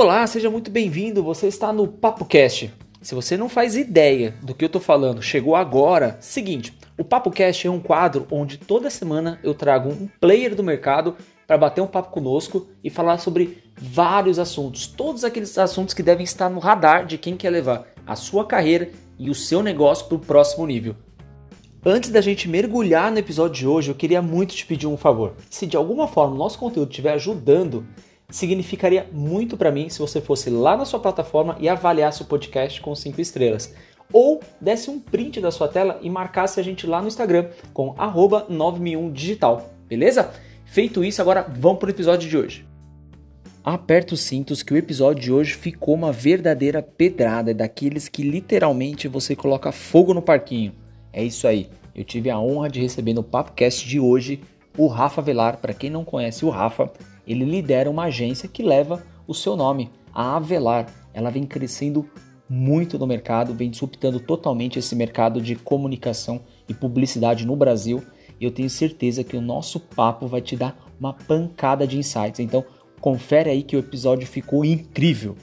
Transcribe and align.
Olá, 0.00 0.24
seja 0.28 0.48
muito 0.48 0.70
bem-vindo. 0.70 1.24
Você 1.24 1.48
está 1.48 1.72
no 1.72 1.88
PapoCast. 1.88 2.72
Se 3.02 3.16
você 3.16 3.36
não 3.36 3.48
faz 3.48 3.74
ideia 3.74 4.32
do 4.44 4.54
que 4.54 4.64
eu 4.64 4.68
tô 4.68 4.78
falando, 4.78 5.20
chegou 5.20 5.56
agora, 5.56 6.16
seguinte, 6.20 6.72
o 6.96 7.02
PapoCast 7.02 7.66
é 7.66 7.70
um 7.70 7.80
quadro 7.80 8.24
onde 8.30 8.58
toda 8.58 8.90
semana 8.90 9.40
eu 9.42 9.54
trago 9.54 9.88
um 9.88 10.08
player 10.20 10.54
do 10.54 10.62
mercado 10.62 11.16
para 11.48 11.58
bater 11.58 11.80
um 11.80 11.86
papo 11.88 12.12
conosco 12.12 12.68
e 12.84 12.88
falar 12.88 13.18
sobre 13.18 13.58
vários 13.76 14.38
assuntos, 14.38 14.86
todos 14.86 15.24
aqueles 15.24 15.58
assuntos 15.58 15.94
que 15.94 16.02
devem 16.04 16.22
estar 16.22 16.48
no 16.48 16.60
radar 16.60 17.04
de 17.04 17.18
quem 17.18 17.36
quer 17.36 17.50
levar 17.50 17.88
a 18.06 18.14
sua 18.14 18.46
carreira 18.46 18.92
e 19.18 19.28
o 19.28 19.34
seu 19.34 19.64
negócio 19.64 20.06
para 20.06 20.14
o 20.16 20.20
próximo 20.20 20.64
nível. 20.64 20.94
Antes 21.84 22.10
da 22.10 22.20
gente 22.20 22.48
mergulhar 22.48 23.10
no 23.10 23.18
episódio 23.18 23.56
de 23.56 23.66
hoje, 23.66 23.90
eu 23.90 23.96
queria 23.96 24.22
muito 24.22 24.54
te 24.54 24.64
pedir 24.64 24.86
um 24.86 24.96
favor. 24.96 25.34
Se 25.50 25.66
de 25.66 25.76
alguma 25.76 26.06
forma 26.06 26.36
o 26.36 26.38
nosso 26.38 26.56
conteúdo 26.56 26.90
estiver 26.90 27.14
ajudando, 27.14 27.84
significaria 28.30 29.08
muito 29.10 29.56
para 29.56 29.72
mim 29.72 29.88
se 29.88 29.98
você 29.98 30.20
fosse 30.20 30.50
lá 30.50 30.76
na 30.76 30.84
sua 30.84 31.00
plataforma 31.00 31.56
e 31.58 31.68
avaliasse 31.68 32.20
o 32.20 32.26
podcast 32.26 32.78
com 32.80 32.94
5 32.94 33.20
estrelas. 33.20 33.74
Ou 34.12 34.40
desse 34.60 34.90
um 34.90 35.00
print 35.00 35.40
da 35.40 35.50
sua 35.50 35.66
tela 35.66 35.98
e 36.02 36.10
marcasse 36.10 36.60
a 36.60 36.62
gente 36.62 36.86
lá 36.86 37.00
no 37.00 37.08
Instagram 37.08 37.48
com 37.72 37.94
961digital, 37.94 39.62
beleza? 39.86 40.30
Feito 40.66 41.02
isso, 41.02 41.22
agora 41.22 41.46
vamos 41.56 41.78
para 41.78 41.86
o 41.86 41.90
episódio 41.90 42.28
de 42.28 42.36
hoje. 42.36 42.68
Aperta 43.64 44.14
os 44.14 44.20
cintos 44.20 44.62
que 44.62 44.74
o 44.74 44.76
episódio 44.76 45.22
de 45.22 45.32
hoje 45.32 45.54
ficou 45.54 45.94
uma 45.94 46.12
verdadeira 46.12 46.82
pedrada 46.82 47.54
daqueles 47.54 48.08
que 48.08 48.22
literalmente 48.22 49.08
você 49.08 49.34
coloca 49.34 49.72
fogo 49.72 50.12
no 50.12 50.22
parquinho. 50.22 50.74
É 51.12 51.24
isso 51.24 51.46
aí. 51.46 51.68
Eu 51.94 52.04
tive 52.04 52.28
a 52.28 52.38
honra 52.38 52.68
de 52.68 52.80
receber 52.80 53.14
no 53.14 53.22
podcast 53.22 53.86
de 53.86 53.98
hoje 53.98 54.40
o 54.76 54.86
Rafa 54.86 55.20
Velar. 55.20 55.56
Para 55.58 55.74
quem 55.74 55.90
não 55.90 56.04
conhece 56.04 56.44
o 56.44 56.50
Rafa, 56.50 56.90
ele 57.28 57.44
lidera 57.44 57.90
uma 57.90 58.04
agência 58.04 58.48
que 58.48 58.62
leva 58.62 59.04
o 59.26 59.34
seu 59.34 59.56
nome, 59.56 59.90
a 60.12 60.36
Avelar. 60.36 60.86
Ela 61.12 61.30
vem 61.30 61.44
crescendo 61.44 62.08
muito 62.48 62.98
no 62.98 63.06
mercado, 63.06 63.52
vem 63.52 63.70
disruptando 63.70 64.18
totalmente 64.18 64.78
esse 64.78 64.96
mercado 64.96 65.40
de 65.40 65.54
comunicação 65.54 66.40
e 66.68 66.72
publicidade 66.72 67.46
no 67.46 67.54
Brasil. 67.54 68.02
E 68.40 68.44
eu 68.44 68.50
tenho 68.50 68.70
certeza 68.70 69.22
que 69.22 69.36
o 69.36 69.40
nosso 69.40 69.78
papo 69.78 70.26
vai 70.26 70.40
te 70.40 70.56
dar 70.56 70.76
uma 70.98 71.12
pancada 71.12 71.86
de 71.86 71.98
insights. 71.98 72.40
Então, 72.40 72.64
confere 73.00 73.50
aí 73.50 73.62
que 73.62 73.76
o 73.76 73.80
episódio 73.80 74.26
ficou 74.26 74.64
incrível. 74.64 75.36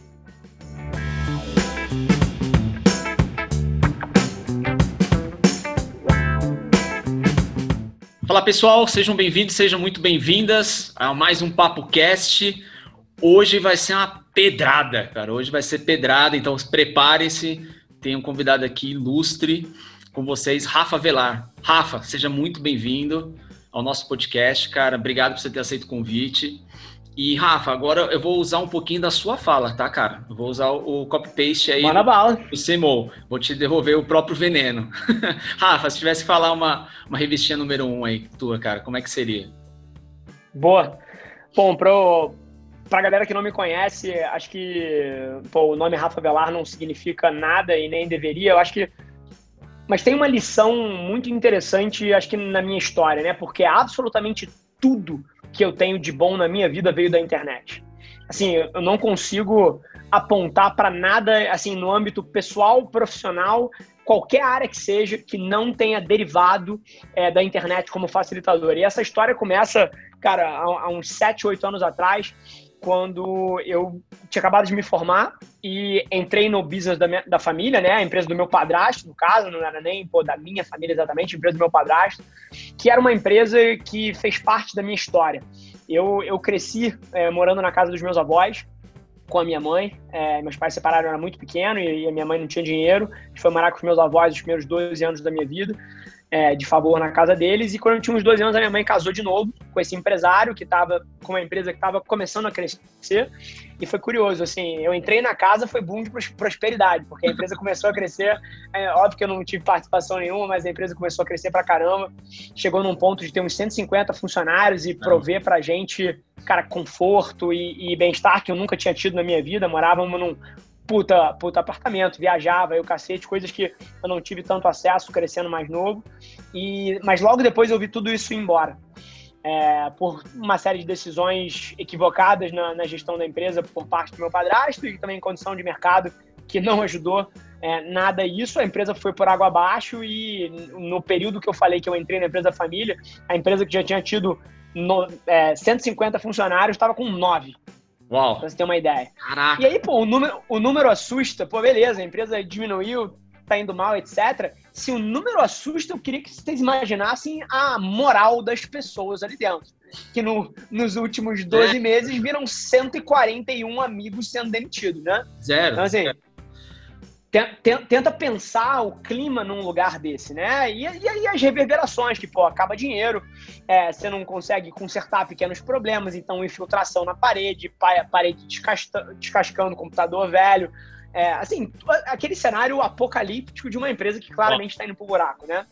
Fala 8.36 8.44
pessoal, 8.44 8.86
sejam 8.86 9.16
bem-vindos, 9.16 9.56
sejam 9.56 9.80
muito 9.80 10.02
bem-vindas 10.02 10.92
a 10.98 11.14
mais 11.14 11.42
um 11.42 11.50
Papo 11.50 11.88
Cast. 11.88 12.62
Hoje 13.22 13.60
vai 13.60 13.78
ser 13.78 13.94
uma 13.94 14.26
pedrada, 14.34 15.08
cara. 15.08 15.32
Hoje 15.32 15.50
vai 15.50 15.62
ser 15.62 15.80
pedrada, 15.80 16.36
então 16.36 16.54
preparem-se. 16.70 17.66
Tem 18.02 18.14
um 18.14 18.22
convidado 18.22 18.66
aqui 18.66 18.92
ilustre 18.92 19.66
com 20.12 20.26
vocês, 20.26 20.66
Rafa 20.66 20.98
Velar. 20.98 21.50
Rafa, 21.64 22.04
seja 22.04 22.28
muito 22.28 22.60
bem-vindo 22.60 23.40
ao 23.72 23.82
nosso 23.82 24.06
podcast, 24.10 24.68
cara. 24.68 24.98
Obrigado 24.98 25.36
por 25.36 25.40
você 25.40 25.50
ter 25.50 25.62
aceito 25.62 25.86
o 25.86 25.88
convite. 25.88 26.62
E, 27.18 27.36
Rafa, 27.36 27.72
agora 27.72 28.02
eu 28.12 28.20
vou 28.20 28.38
usar 28.38 28.60
um 28.60 28.68
pouquinho 28.68 29.00
da 29.00 29.10
sua 29.10 29.38
fala, 29.38 29.74
tá, 29.74 29.90
cara? 29.90 30.26
Eu 30.30 30.36
vou 30.36 30.50
usar 30.50 30.72
o 30.72 31.06
copy-paste 31.06 31.72
aí 31.72 31.82
Manda 31.82 32.04
bala. 32.04 32.36
do 32.36 32.58
Semou. 32.58 33.10
Vou 33.30 33.40
te 33.40 33.56
devolver 33.56 33.98
o 33.98 34.04
próprio 34.04 34.36
veneno. 34.36 34.90
Rafa, 35.58 35.90
se 35.90 35.98
tivesse 35.98 36.22
que 36.22 36.28
falar 36.28 36.52
uma, 36.52 36.90
uma 37.08 37.18
revistinha 37.18 37.58
número 37.58 37.86
um 37.86 38.04
aí, 38.04 38.28
tua, 38.38 38.60
cara, 38.60 38.82
como 38.82 38.98
é 38.98 39.02
que 39.02 39.10
seria? 39.10 39.50
Boa. 40.54 41.00
Bom, 41.56 41.74
pro, 41.78 42.36
pra 42.90 43.02
galera 43.02 43.26
que 43.26 43.34
não 43.34 43.42
me 43.42 43.52
conhece, 43.52 44.14
acho 44.14 44.50
que 44.50 45.10
pô, 45.52 45.72
o 45.72 45.76
nome 45.78 45.96
Rafa 45.96 46.20
Velar 46.20 46.52
não 46.52 46.66
significa 46.66 47.32
nada 47.32 47.78
e 47.78 47.88
nem 47.88 48.10
deveria. 48.10 48.52
Eu 48.52 48.60
acho 48.60 48.74
que. 48.74 48.90
Mas 49.88 50.04
tem 50.04 50.16
uma 50.16 50.28
lição 50.28 50.76
muito 50.90 51.30
interessante, 51.30 52.12
acho 52.12 52.28
que 52.28 52.36
na 52.36 52.62
minha 52.62 52.78
história, 52.78 53.24
né? 53.24 53.34
Porque 53.34 53.64
absolutamente 53.64 54.50
tudo 54.82 55.24
que 55.56 55.64
eu 55.64 55.72
tenho 55.72 55.98
de 55.98 56.12
bom 56.12 56.38
na 56.38 56.48
minha 56.48 56.70
vida 56.70 56.92
veio 56.92 57.10
da 57.10 57.20
internet. 57.20 57.84
Assim, 58.28 58.56
eu 58.56 58.82
não 58.82 58.98
consigo 58.98 59.82
apontar 60.12 60.76
para 60.76 60.90
nada, 60.90 61.52
assim, 61.52 61.76
no 61.76 61.92
âmbito 61.92 62.24
pessoal, 62.24 62.88
profissional, 62.88 63.70
qualquer 64.04 64.42
área 64.42 64.68
que 64.68 64.78
seja, 64.78 65.18
que 65.18 65.38
não 65.38 65.74
tenha 65.74 66.00
derivado 66.00 66.80
é, 67.16 67.32
da 67.32 67.44
internet 67.44 67.92
como 67.92 68.08
facilitador. 68.08 68.74
E 68.74 68.84
essa 68.84 69.02
história 69.02 69.36
começa, 69.36 69.90
cara, 70.20 70.48
há, 70.48 70.64
há 70.64 70.90
uns 70.90 71.10
7, 71.10 71.48
8 71.48 71.68
anos 71.68 71.84
atrás, 71.84 72.34
quando 72.86 73.60
eu 73.66 74.00
tinha 74.30 74.40
acabado 74.40 74.68
de 74.68 74.76
me 74.76 74.84
formar 74.84 75.34
e 75.64 76.06
entrei 76.12 76.48
no 76.48 76.62
business 76.62 77.00
da, 77.00 77.08
minha, 77.08 77.24
da 77.26 77.40
família, 77.40 77.82
né? 77.82 77.90
A 77.90 78.04
empresa 78.04 78.28
do 78.28 78.36
meu 78.36 78.48
padrasto, 78.48 79.08
no 79.08 79.16
caso, 79.16 79.50
não 79.50 79.66
era 79.66 79.82
nem 79.82 80.06
pô, 80.06 80.22
da 80.22 80.38
minha 80.38 80.64
família 80.64 80.94
exatamente, 80.94 81.34
a 81.34 81.38
empresa 81.40 81.58
do 81.58 81.62
meu 81.62 81.72
padrasto, 81.72 82.24
que 82.78 82.88
era 82.88 83.02
uma 83.02 83.12
empresa 83.12 83.58
que 83.84 84.14
fez 84.14 84.38
parte 84.38 84.76
da 84.76 84.84
minha 84.84 84.94
história. 84.94 85.42
Eu, 85.90 86.22
eu 86.22 86.38
cresci 86.38 86.96
é, 87.12 87.32
morando 87.32 87.60
na 87.60 87.72
casa 87.72 87.90
dos 87.90 88.04
meus 88.04 88.20
avós, 88.20 88.68
com 89.28 89.40
a 89.40 89.44
minha 89.44 89.60
mãe. 89.60 90.00
É, 90.12 90.44
meus 90.44 90.56
pais 90.56 90.76
se 90.76 90.80
separaram, 90.80 91.06
eu 91.06 91.10
era 91.10 91.18
muito 91.18 91.40
pequeno 91.40 91.80
e, 91.80 92.04
e 92.04 92.08
a 92.08 92.12
minha 92.12 92.26
mãe 92.26 92.40
não 92.40 92.46
tinha 92.46 92.64
dinheiro. 92.64 93.10
Foi 93.36 93.50
morar 93.50 93.72
com 93.72 93.78
os 93.78 93.84
meus 93.84 93.98
avós 93.98 94.32
os 94.32 94.42
primeiros 94.42 94.64
12 94.68 95.04
anos 95.04 95.22
da 95.22 95.32
minha 95.32 95.48
vida 95.48 95.76
é, 96.30 96.54
de 96.54 96.68
favor 96.68 97.00
na 97.00 97.10
casa 97.10 97.36
deles. 97.36 97.74
E 97.74 97.80
quando 97.80 97.96
eu 97.96 98.02
tinha 98.02 98.16
uns 98.16 98.24
12 98.24 98.44
anos, 98.44 98.56
a 98.56 98.60
minha 98.60 98.70
mãe 98.70 98.84
casou 98.84 99.12
de 99.12 99.24
novo 99.24 99.52
com 99.76 99.82
esse 99.82 99.94
empresário 99.94 100.56
que 100.56 100.64
estava 100.64 101.06
com 101.22 101.34
uma 101.34 101.42
empresa 101.42 101.72
que 101.72 101.78
estava 101.78 102.00
começando 102.00 102.46
a 102.46 102.52
crescer. 102.52 103.30
E 103.80 103.86
foi 103.86 104.00
curioso, 104.00 104.42
assim, 104.42 104.78
eu 104.78 104.94
entrei 104.94 105.22
na 105.22 105.36
casa, 105.36 105.68
foi 105.68 105.82
boom 105.82 106.04
de 106.04 106.10
prosperidade, 106.10 107.04
porque 107.10 107.28
a 107.28 107.32
empresa 107.32 107.58
começou 107.58 107.90
a 107.90 107.94
crescer. 107.94 108.40
É, 108.74 108.90
óbvio 108.92 109.18
que 109.18 109.24
eu 109.26 109.28
não 109.28 109.44
tive 109.44 109.66
participação 109.66 110.18
nenhuma, 110.18 110.48
mas 110.48 110.66
a 110.66 110.70
empresa 110.70 110.96
começou 110.96 111.24
a 111.24 111.26
crescer 111.26 111.52
pra 111.52 111.62
caramba. 111.62 112.10
Chegou 112.56 112.82
num 112.82 112.96
ponto 112.96 113.26
de 113.26 113.34
ter 113.34 113.42
uns 113.42 113.54
150 113.54 114.14
funcionários 114.14 114.86
e 114.86 114.94
prover 114.94 115.44
pra 115.44 115.60
gente, 115.60 116.24
cara, 116.46 116.64
conforto 116.64 117.52
e, 117.52 117.92
e 117.92 117.98
bem-estar 117.98 118.42
que 118.46 118.54
eu 118.54 118.56
nunca 118.56 118.78
tinha 118.78 118.94
tido 118.94 119.16
na 119.16 119.24
minha 119.24 119.44
vida. 119.44 119.68
Morávamos 119.68 120.18
num, 120.18 120.38
puta, 120.88 121.34
puta 121.34 121.60
apartamento, 121.60 122.18
viajava, 122.18 122.78
eu 122.78 122.84
cacete, 122.84 123.28
coisas 123.28 123.52
que 123.52 123.74
eu 124.02 124.08
não 124.08 124.22
tive 124.22 124.42
tanto 124.42 124.70
acesso 124.70 125.12
crescendo 125.12 125.50
mais 125.50 125.70
novo. 125.70 126.02
E, 126.54 126.98
mas 127.04 127.20
logo 127.20 127.44
depois 127.44 127.70
eu 127.70 127.78
vi 127.78 127.90
tudo 127.90 128.10
isso 128.10 128.34
ir 128.34 128.38
embora. 128.38 128.78
É, 129.48 129.92
por 129.92 130.24
uma 130.34 130.58
série 130.58 130.80
de 130.80 130.86
decisões 130.88 131.76
equivocadas 131.78 132.52
na, 132.52 132.74
na, 132.74 132.86
gestão 132.86 133.16
da 133.16 133.24
empresa 133.24 133.62
por 133.62 133.86
parte 133.86 134.12
do 134.14 134.18
meu 134.18 134.32
padrasto 134.32 134.88
e 134.88 134.98
também 134.98 135.20
condição 135.20 135.56
de 135.56 135.62
mercado 135.62 136.12
que 136.48 136.60
não 136.60 136.82
ajudou 136.82 137.30
é, 137.62 137.82
nada 137.92 138.26
isso. 138.26 138.60
A 138.60 138.64
empresa 138.64 138.96
foi 138.96 139.14
por 139.14 139.28
água 139.28 139.46
abaixo 139.46 140.04
e 140.04 140.50
no 140.74 141.00
período 141.00 141.40
que 141.40 141.48
eu 141.48 141.54
falei 141.54 141.80
que 141.80 141.88
eu 141.88 141.96
entrei 141.96 142.20
na 142.20 142.26
empresa 142.26 142.52
família, 142.52 142.98
a 143.30 143.36
empresa 143.36 143.68
que 143.68 143.74
já 143.74 143.84
tinha 143.84 144.02
tido 144.02 144.40
no, 144.74 145.08
é, 145.28 145.56
150 145.56 146.18
funcionários 146.18 146.74
estava 146.74 146.96
com 146.96 147.08
9. 147.08 147.54
Uau. 148.10 148.40
Pra 148.40 148.50
você 148.50 148.58
ter 148.58 148.64
uma 148.64 148.78
ideia. 148.78 149.10
Caraca. 149.16 149.62
E 149.62 149.66
aí, 149.66 149.80
pô, 149.80 150.02
o 150.02 150.06
número, 150.06 150.42
o 150.50 150.60
número 150.60 150.90
assusta, 150.90 151.46
pô, 151.46 151.62
beleza, 151.62 152.02
a 152.02 152.04
empresa 152.04 152.44
diminuiu, 152.44 153.16
tá 153.46 153.58
indo 153.58 153.74
mal, 153.74 153.96
etc. 153.96 154.54
Se 154.74 154.92
o 154.92 155.00
número 155.00 155.40
assusta, 155.40 155.94
eu 155.94 156.00
queria 156.00 156.22
que 156.22 156.34
vocês 156.34 156.60
imaginassem 156.60 157.44
a 157.50 157.78
moral 157.80 158.42
das 158.42 158.66
pessoas 158.66 159.24
ali 159.24 159.38
dentro. 159.38 159.74
Que 160.14 160.22
no, 160.22 160.54
nos 160.70 160.96
últimos 160.96 161.46
12 161.46 161.78
é. 161.78 161.80
meses 161.80 162.22
viram 162.22 162.46
141 162.46 163.82
amigos 163.82 164.32
sendo 164.32 164.52
demitidos, 164.52 165.04
né? 165.04 165.26
Zero. 165.42 165.74
Então, 165.74 165.84
assim, 165.84 166.06
tenta 167.90 168.12
pensar 168.12 168.82
o 168.82 168.94
clima 168.94 169.44
num 169.44 169.62
lugar 169.62 170.00
desse, 170.00 170.34
né? 170.34 170.72
E, 170.72 170.88
aí 170.88 171.28
as 171.28 171.42
reverberações, 171.42 172.18
que, 172.18 172.28
pô, 172.28 172.46
acaba 172.46 172.76
dinheiro, 172.76 173.22
é, 173.68 173.92
você 173.92 174.10
não 174.10 174.24
consegue 174.24 174.72
consertar 174.72 175.28
pequenos 175.28 175.60
problemas, 175.60 176.16
então 176.16 176.46
infiltração 176.46 177.04
na 177.04 177.14
parede, 177.14 177.74
parede 178.10 178.48
descascando 179.20 179.74
o 179.74 179.78
computador 179.78 180.30
velho. 180.30 180.72
É, 181.16 181.32
assim, 181.32 181.72
aquele 182.08 182.36
cenário 182.36 182.82
apocalíptico 182.82 183.70
de 183.70 183.78
uma 183.78 183.90
empresa 183.90 184.20
que 184.20 184.34
claramente 184.34 184.72
está 184.72 184.84
indo 184.84 184.94
pro 184.94 185.08
buraco, 185.08 185.48
né? 185.48 185.66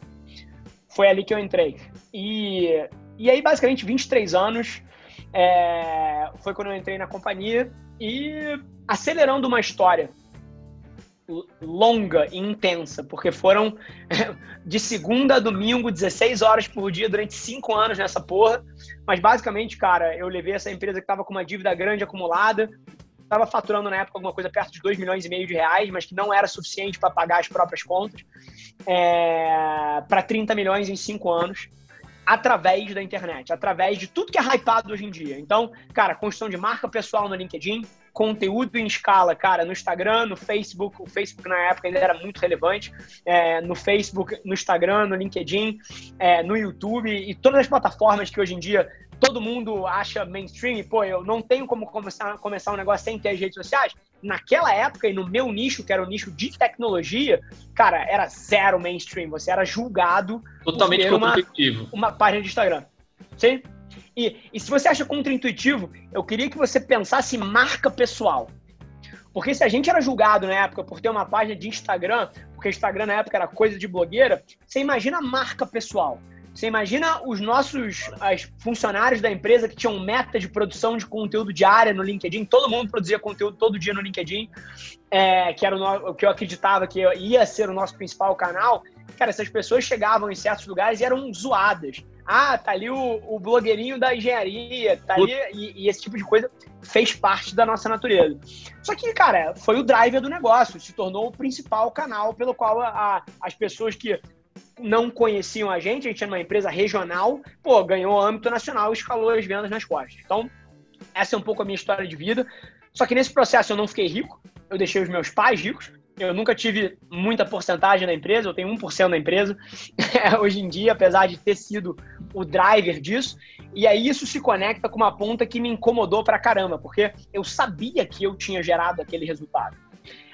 Foi 0.88 1.06
ali 1.06 1.26
que 1.26 1.34
eu 1.34 1.38
entrei. 1.38 1.82
E, 2.14 2.88
e 3.18 3.30
aí, 3.30 3.42
basicamente, 3.42 3.84
23 3.84 4.34
anos 4.34 4.82
é, 5.34 6.30
foi 6.40 6.54
quando 6.54 6.70
eu 6.70 6.76
entrei 6.78 6.98
na 6.98 7.08
companhia 7.08 7.70
e 8.00 8.58
acelerando 8.88 9.46
uma 9.46 9.60
história 9.60 10.12
longa 11.62 12.26
e 12.32 12.38
intensa, 12.38 13.04
porque 13.04 13.30
foram 13.30 13.78
de 14.66 14.80
segunda 14.80 15.36
a 15.36 15.40
domingo, 15.40 15.92
16 15.92 16.42
horas 16.42 16.70
por 16.70 16.90
dia 16.90 17.10
durante 17.10 17.34
cinco 17.34 17.76
anos 17.76 17.98
nessa 17.98 18.22
porra. 18.22 18.64
Mas 19.06 19.20
basicamente, 19.20 19.76
cara, 19.78 20.16
eu 20.16 20.30
levei 20.30 20.54
essa 20.54 20.72
empresa 20.72 21.00
que 21.00 21.04
estava 21.04 21.26
com 21.26 21.34
uma 21.34 21.44
dívida 21.44 21.76
grande 21.76 22.02
acumulada, 22.02 22.70
estava 23.24 23.48
faturando 23.48 23.90
na 23.90 23.98
época 23.98 24.18
alguma 24.18 24.34
coisa 24.34 24.50
perto 24.50 24.72
de 24.72 24.80
2 24.80 24.98
milhões 24.98 25.26
e 25.26 25.30
meio 25.30 25.48
de 25.48 25.54
reais, 25.54 25.90
mas 25.90 26.06
que 26.06 26.14
não 26.14 26.34
era 26.34 26.48
suficiente 26.48 27.00
para 27.00 27.10
pagar 27.10 27.40
as 27.40 27.48
próprias 27.48 27.82
contas, 27.82 28.24
é, 28.86 30.04
para 30.08 30.22
30 30.22 30.54
milhões 30.54 30.90
em 30.90 30.96
cinco 30.96 31.32
anos 31.32 31.70
através 32.26 32.94
da 32.94 33.04
internet, 33.04 33.52
através 33.52 33.98
de 33.98 34.08
tudo 34.08 34.32
que 34.32 34.38
é 34.38 34.42
hypado 34.42 34.94
hoje 34.94 35.06
em 35.06 35.10
dia. 35.10 35.38
Então, 35.38 35.72
cara, 35.94 36.16
construção 36.16 36.50
de 36.50 36.58
marca 36.58 36.88
pessoal 36.88 37.28
no 37.28 37.36
LinkedIn, 37.36 37.86
conteúdo 38.14 38.78
em 38.78 38.86
escala, 38.86 39.36
cara, 39.36 39.66
no 39.66 39.72
Instagram, 39.72 40.28
no 40.28 40.38
Facebook, 40.38 41.02
o 41.02 41.06
Facebook 41.06 41.50
na 41.50 41.58
época 41.70 41.88
ainda 41.88 42.00
era 42.00 42.14
muito 42.14 42.40
relevante, 42.40 42.94
é, 43.26 43.60
no 43.62 43.76
Facebook, 43.76 44.40
no 44.46 44.54
Instagram, 44.54 45.08
no 45.08 45.16
LinkedIn, 45.16 45.80
é, 46.20 46.44
no 46.44 46.56
YouTube 46.56 47.12
e 47.12 47.34
todas 47.36 47.62
as 47.62 47.68
plataformas 47.68 48.30
que 48.30 48.40
hoje 48.40 48.54
em 48.54 48.60
dia 48.60 48.90
todo 49.24 49.40
mundo 49.40 49.88
acha 49.88 50.26
mainstream, 50.26 50.84
pô, 50.84 51.04
eu 51.04 51.24
não 51.24 51.42
tenho 51.42 51.66
como 51.66 51.86
começar, 51.86 52.38
começar 52.40 52.74
um 52.74 52.78
negócio 52.78 53.06
sem 53.06 53.18
ter 53.18 53.30
as 53.30 53.40
redes 53.40 53.56
sociais. 53.56 53.94
Naquela 54.22 54.74
época, 54.74 55.08
e 55.08 55.14
no 55.14 55.28
meu 55.28 55.52
nicho, 55.52 55.84
que 55.84 55.94
era 55.94 56.04
o 56.04 56.06
nicho 56.06 56.30
de 56.30 56.58
tecnologia, 56.58 57.42
cara, 57.74 58.04
era 58.10 58.28
zero 58.28 58.80
mainstream. 58.80 59.30
Você 59.30 59.50
era 59.50 59.64
julgado. 59.64 60.44
Totalmente 60.64 61.10
contra-intuitivo. 61.10 61.88
Uma, 61.94 62.10
uma 62.10 62.12
página 62.12 62.42
de 62.42 62.50
Instagram. 62.50 62.84
Sim? 63.38 63.64
E, 64.16 64.38
e 64.54 64.60
se 64.60 64.70
você 64.70 64.90
acha 64.90 65.06
contra-intuitivo, 65.06 65.90
eu 66.12 66.24
queria 66.24 66.50
que 66.50 66.58
você 66.58 66.80
pensasse 66.80 67.38
marca 67.38 67.90
pessoal. 67.90 68.50
Porque 69.34 69.56
se 69.56 69.64
a 69.64 69.70
gente 69.70 69.90
era 69.90 70.02
julgado 70.02 70.48
na 70.48 70.54
época 70.54 70.84
por 70.84 71.00
ter 71.00 71.10
uma 71.10 71.26
página 71.26 71.56
de 71.56 71.68
Instagram, 71.68 72.30
porque 72.54 72.70
Instagram 72.70 73.06
na 73.06 73.14
época 73.14 73.38
era 73.38 73.48
coisa 73.48 73.80
de 73.80 73.88
blogueira, 73.88 74.44
você 74.66 74.80
imagina 74.80 75.18
a 75.18 75.22
marca 75.22 75.66
pessoal. 75.66 76.20
Você 76.54 76.68
imagina 76.68 77.22
os 77.26 77.40
nossos 77.40 78.12
as 78.20 78.44
funcionários 78.60 79.22
da 79.22 79.32
empresa 79.32 79.68
que 79.68 79.76
tinham 79.76 80.00
meta 80.00 80.40
de 80.40 80.48
produção 80.48 80.98
de 80.98 81.06
conteúdo 81.06 81.52
diária 81.52 81.94
no 81.94 82.04
LinkedIn, 82.04 82.46
todo 82.46 82.70
mundo 82.70 82.92
produzia 82.92 83.18
conteúdo 83.18 83.58
todo 83.58 83.80
dia 83.80 83.94
no 83.94 84.02
LinkedIn, 84.02 84.50
é, 85.10 85.52
que 85.54 85.66
era 85.66 85.76
o, 85.76 86.10
o, 86.10 86.14
que 86.14 86.26
eu 86.26 86.30
acreditava 86.30 86.86
que 86.86 87.02
ia 87.16 87.46
ser 87.46 87.70
o 87.70 87.74
nosso 87.74 87.96
principal 87.96 88.36
canal. 88.36 88.84
Cara, 89.18 89.32
essas 89.32 89.50
pessoas 89.50 89.84
chegavam 89.84 90.32
em 90.32 90.36
certos 90.36 90.68
lugares 90.68 91.00
e 91.00 91.04
eram 91.04 91.34
zoadas. 91.34 92.04
Ah, 92.26 92.58
tá 92.58 92.72
ali 92.72 92.90
o, 92.90 93.22
o 93.28 93.40
blogueirinho 93.40 94.00
da 94.00 94.16
engenharia, 94.16 94.98
tá 95.06 95.16
ali, 95.16 95.34
e, 95.54 95.84
e, 95.84 95.90
esse 95.90 96.02
tipo 96.02 96.18
de 96.18 96.24
coisa 96.24 96.50
fez 96.82 97.14
parte 97.14 97.54
da 97.54 97.66
nossa 97.66 97.90
natureza. 97.90 98.40
Só 98.82 98.96
que, 98.96 99.12
cara, 99.14 99.54
foi 99.56 99.78
o 99.78 99.84
driver 99.84 100.22
do 100.22 100.30
negócio, 100.30 100.80
se 100.80 100.94
tornou 100.94 101.28
o 101.28 101.32
principal 101.32 101.92
canal 101.92 102.34
pelo 102.34 102.54
qual 102.54 102.80
a, 102.80 103.24
as 103.42 103.54
pessoas 103.54 103.96
que 103.96 104.20
não 104.80 105.10
conheciam 105.10 105.70
a 105.70 105.80
gente, 105.80 106.08
a 106.08 106.12
gente 106.12 106.24
era 106.24 106.32
uma 106.32 106.40
empresa 106.40 106.70
regional, 106.70 107.42
pô, 107.62 107.84
ganhou 107.84 108.20
âmbito 108.20 108.50
nacional 108.50 108.92
e 108.92 108.94
escalou 108.94 109.30
as 109.30 109.46
vendas 109.46 109.70
nas 109.70 109.86
costas. 109.86 110.22
Então, 110.24 110.50
essa 111.14 111.36
é 111.36 111.40
um 111.40 111.42
pouco 111.42 111.62
a 111.62 111.66
minha 111.66 111.76
história 111.76 112.08
de 112.08 112.16
vida. 112.16 112.48
Só 112.94 113.06
que 113.06 113.16
nesse 113.16 113.34
processo 113.34 113.74
eu 113.74 113.78
não 113.78 113.88
fiquei 113.88 114.08
rico, 114.08 114.42
eu 114.70 114.78
deixei 114.78 115.02
os 115.02 115.10
meus 115.10 115.30
pais 115.30 115.60
ricos. 115.62 115.92
Eu 116.20 116.32
nunca 116.32 116.54
tive 116.54 116.96
muita 117.10 117.44
porcentagem 117.44 118.06
na 118.06 118.14
empresa, 118.14 118.48
eu 118.48 118.54
tenho 118.54 118.68
1% 118.76 119.08
na 119.08 119.18
empresa 119.18 119.58
hoje 120.40 120.60
em 120.60 120.70
dia, 120.70 120.92
apesar 120.92 121.28
de 121.28 121.38
ter 121.38 121.56
sido 121.56 121.98
o 122.34 122.46
driver 122.46 123.02
disso. 123.02 123.36
E 123.74 123.88
aí 123.88 124.08
isso 124.08 124.28
se 124.28 124.40
conecta 124.40 124.88
com 124.88 124.98
uma 124.98 125.16
ponta 125.18 125.46
que 125.46 125.60
me 125.60 125.70
incomodou 125.70 126.24
pra 126.24 126.38
caramba, 126.38 126.78
porque 126.78 127.12
eu 127.34 127.44
sabia 127.44 128.06
que 128.06 128.24
eu 128.24 128.36
tinha 128.36 128.62
gerado 128.62 129.02
aquele 129.02 129.26
resultado. 129.26 129.76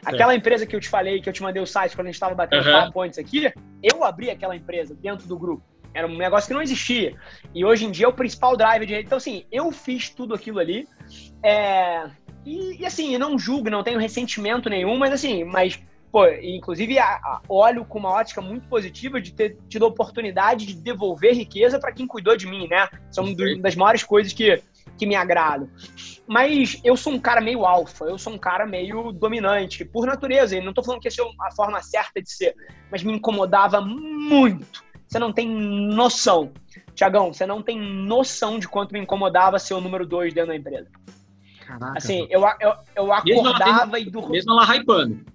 Aquela 0.06 0.36
empresa 0.36 0.66
que 0.66 0.76
eu 0.76 0.80
te 0.80 0.90
falei, 0.90 1.22
que 1.22 1.30
eu 1.30 1.34
te 1.34 1.42
mandei 1.42 1.62
o 1.62 1.68
site 1.68 1.96
quando 1.96 2.08
a 2.08 2.10
gente 2.10 2.16
estava 2.16 2.36
batendo 2.36 2.68
uhum. 2.68 3.02
antes 3.02 3.20
aqui, 3.20 3.52
eu 3.82 4.04
abri 4.04 4.30
aquela 4.30 4.56
empresa 4.56 4.96
dentro 4.96 5.28
do 5.28 5.38
grupo. 5.38 5.64
Era 5.94 6.08
um 6.08 6.18
negócio 6.18 6.48
que 6.48 6.54
não 6.54 6.62
existia. 6.62 7.16
E 7.54 7.66
hoje 7.66 7.86
em 7.86 7.92
dia 7.92 8.06
é 8.06 8.10
o 8.10 8.14
principal 8.14 8.56
driver 8.56 8.88
de. 8.88 8.96
Então, 8.96 9.18
assim, 9.18 9.46
eu 9.52 9.72
fiz 9.72 10.10
tudo 10.10 10.34
aquilo 10.34 10.60
ali. 10.60 10.88
É... 11.44 12.10
E, 12.46 12.82
e, 12.82 12.86
assim, 12.86 13.18
não 13.18 13.38
julgo, 13.38 13.70
não 13.70 13.84
tenho 13.84 14.00
ressentimento 14.00 14.70
nenhum, 14.70 14.98
mas 14.98 15.12
assim, 15.12 15.44
mas, 15.44 15.80
pô, 16.12 16.26
inclusive 16.28 16.98
a, 16.98 17.06
a, 17.06 17.42
olho 17.50 17.84
com 17.84 18.00
uma 18.00 18.10
ótica 18.10 18.42
muito 18.42 18.68
positiva 18.68 19.20
de 19.20 19.34
ter 19.34 19.58
tido 19.68 19.86
a 19.86 19.90
oportunidade 19.90 20.66
de 20.66 20.74
devolver 20.74 21.36
riqueza 21.36 21.80
para 21.80 21.92
quem 21.92 22.08
cuidou 22.08 22.38
de 22.38 22.48
mim, 22.48 22.68
né? 22.68 22.88
São 23.12 23.26
uma 23.26 23.62
das 23.62 23.76
maiores 23.76 24.04
coisas 24.04 24.32
que, 24.32 24.62
que 25.00 25.08
me 25.08 25.16
agradam. 25.16 25.70
Mas 26.28 26.80
eu 26.84 26.96
sou 26.96 27.14
um 27.14 27.20
cara 27.20 27.42
meio 27.42 27.66
alfa, 27.66 28.06
eu 28.06 28.18
sou 28.18 28.34
um 28.34 28.38
cara 28.38 28.68
meio 28.68 29.12
dominante, 29.12 29.84
por 29.84 30.06
natureza. 30.06 30.56
E 30.56 30.62
não 30.62 30.74
tô 30.74 30.84
falando 30.84 31.02
que 31.02 31.08
essa 31.08 31.24
é 31.24 31.26
a 31.42 31.52
forma 31.56 31.82
certa 31.82 32.22
de 32.22 32.32
ser, 32.32 32.54
mas 32.92 33.02
me 33.02 33.14
incomodava 33.14 33.82
muito. 33.82 34.84
Você 35.08 35.18
não 35.18 35.34
tem 35.34 35.50
noção. 35.50 36.52
Tiagão, 36.94 37.34
você 37.34 37.46
não 37.46 37.64
tem 37.64 37.80
noção 37.80 38.60
de 38.60 38.68
quanto 38.68 38.92
me 38.92 39.00
incomodava 39.00 39.58
ser 39.58 39.74
o 39.74 39.82
número 39.82 40.06
dois 40.06 40.34
dentro 40.34 40.50
da 40.50 40.56
empresa. 40.56 40.88
Caraca, 41.66 41.98
assim, 41.98 42.28
eu, 42.30 42.42
eu, 42.60 42.74
eu 42.96 43.14
acordava 43.14 43.94
mesmo 43.94 44.08
e 44.08 44.12
dormia. 44.12 44.32
Mesmo 44.32 44.52
ela 44.52 44.76
hypando. 44.76 45.26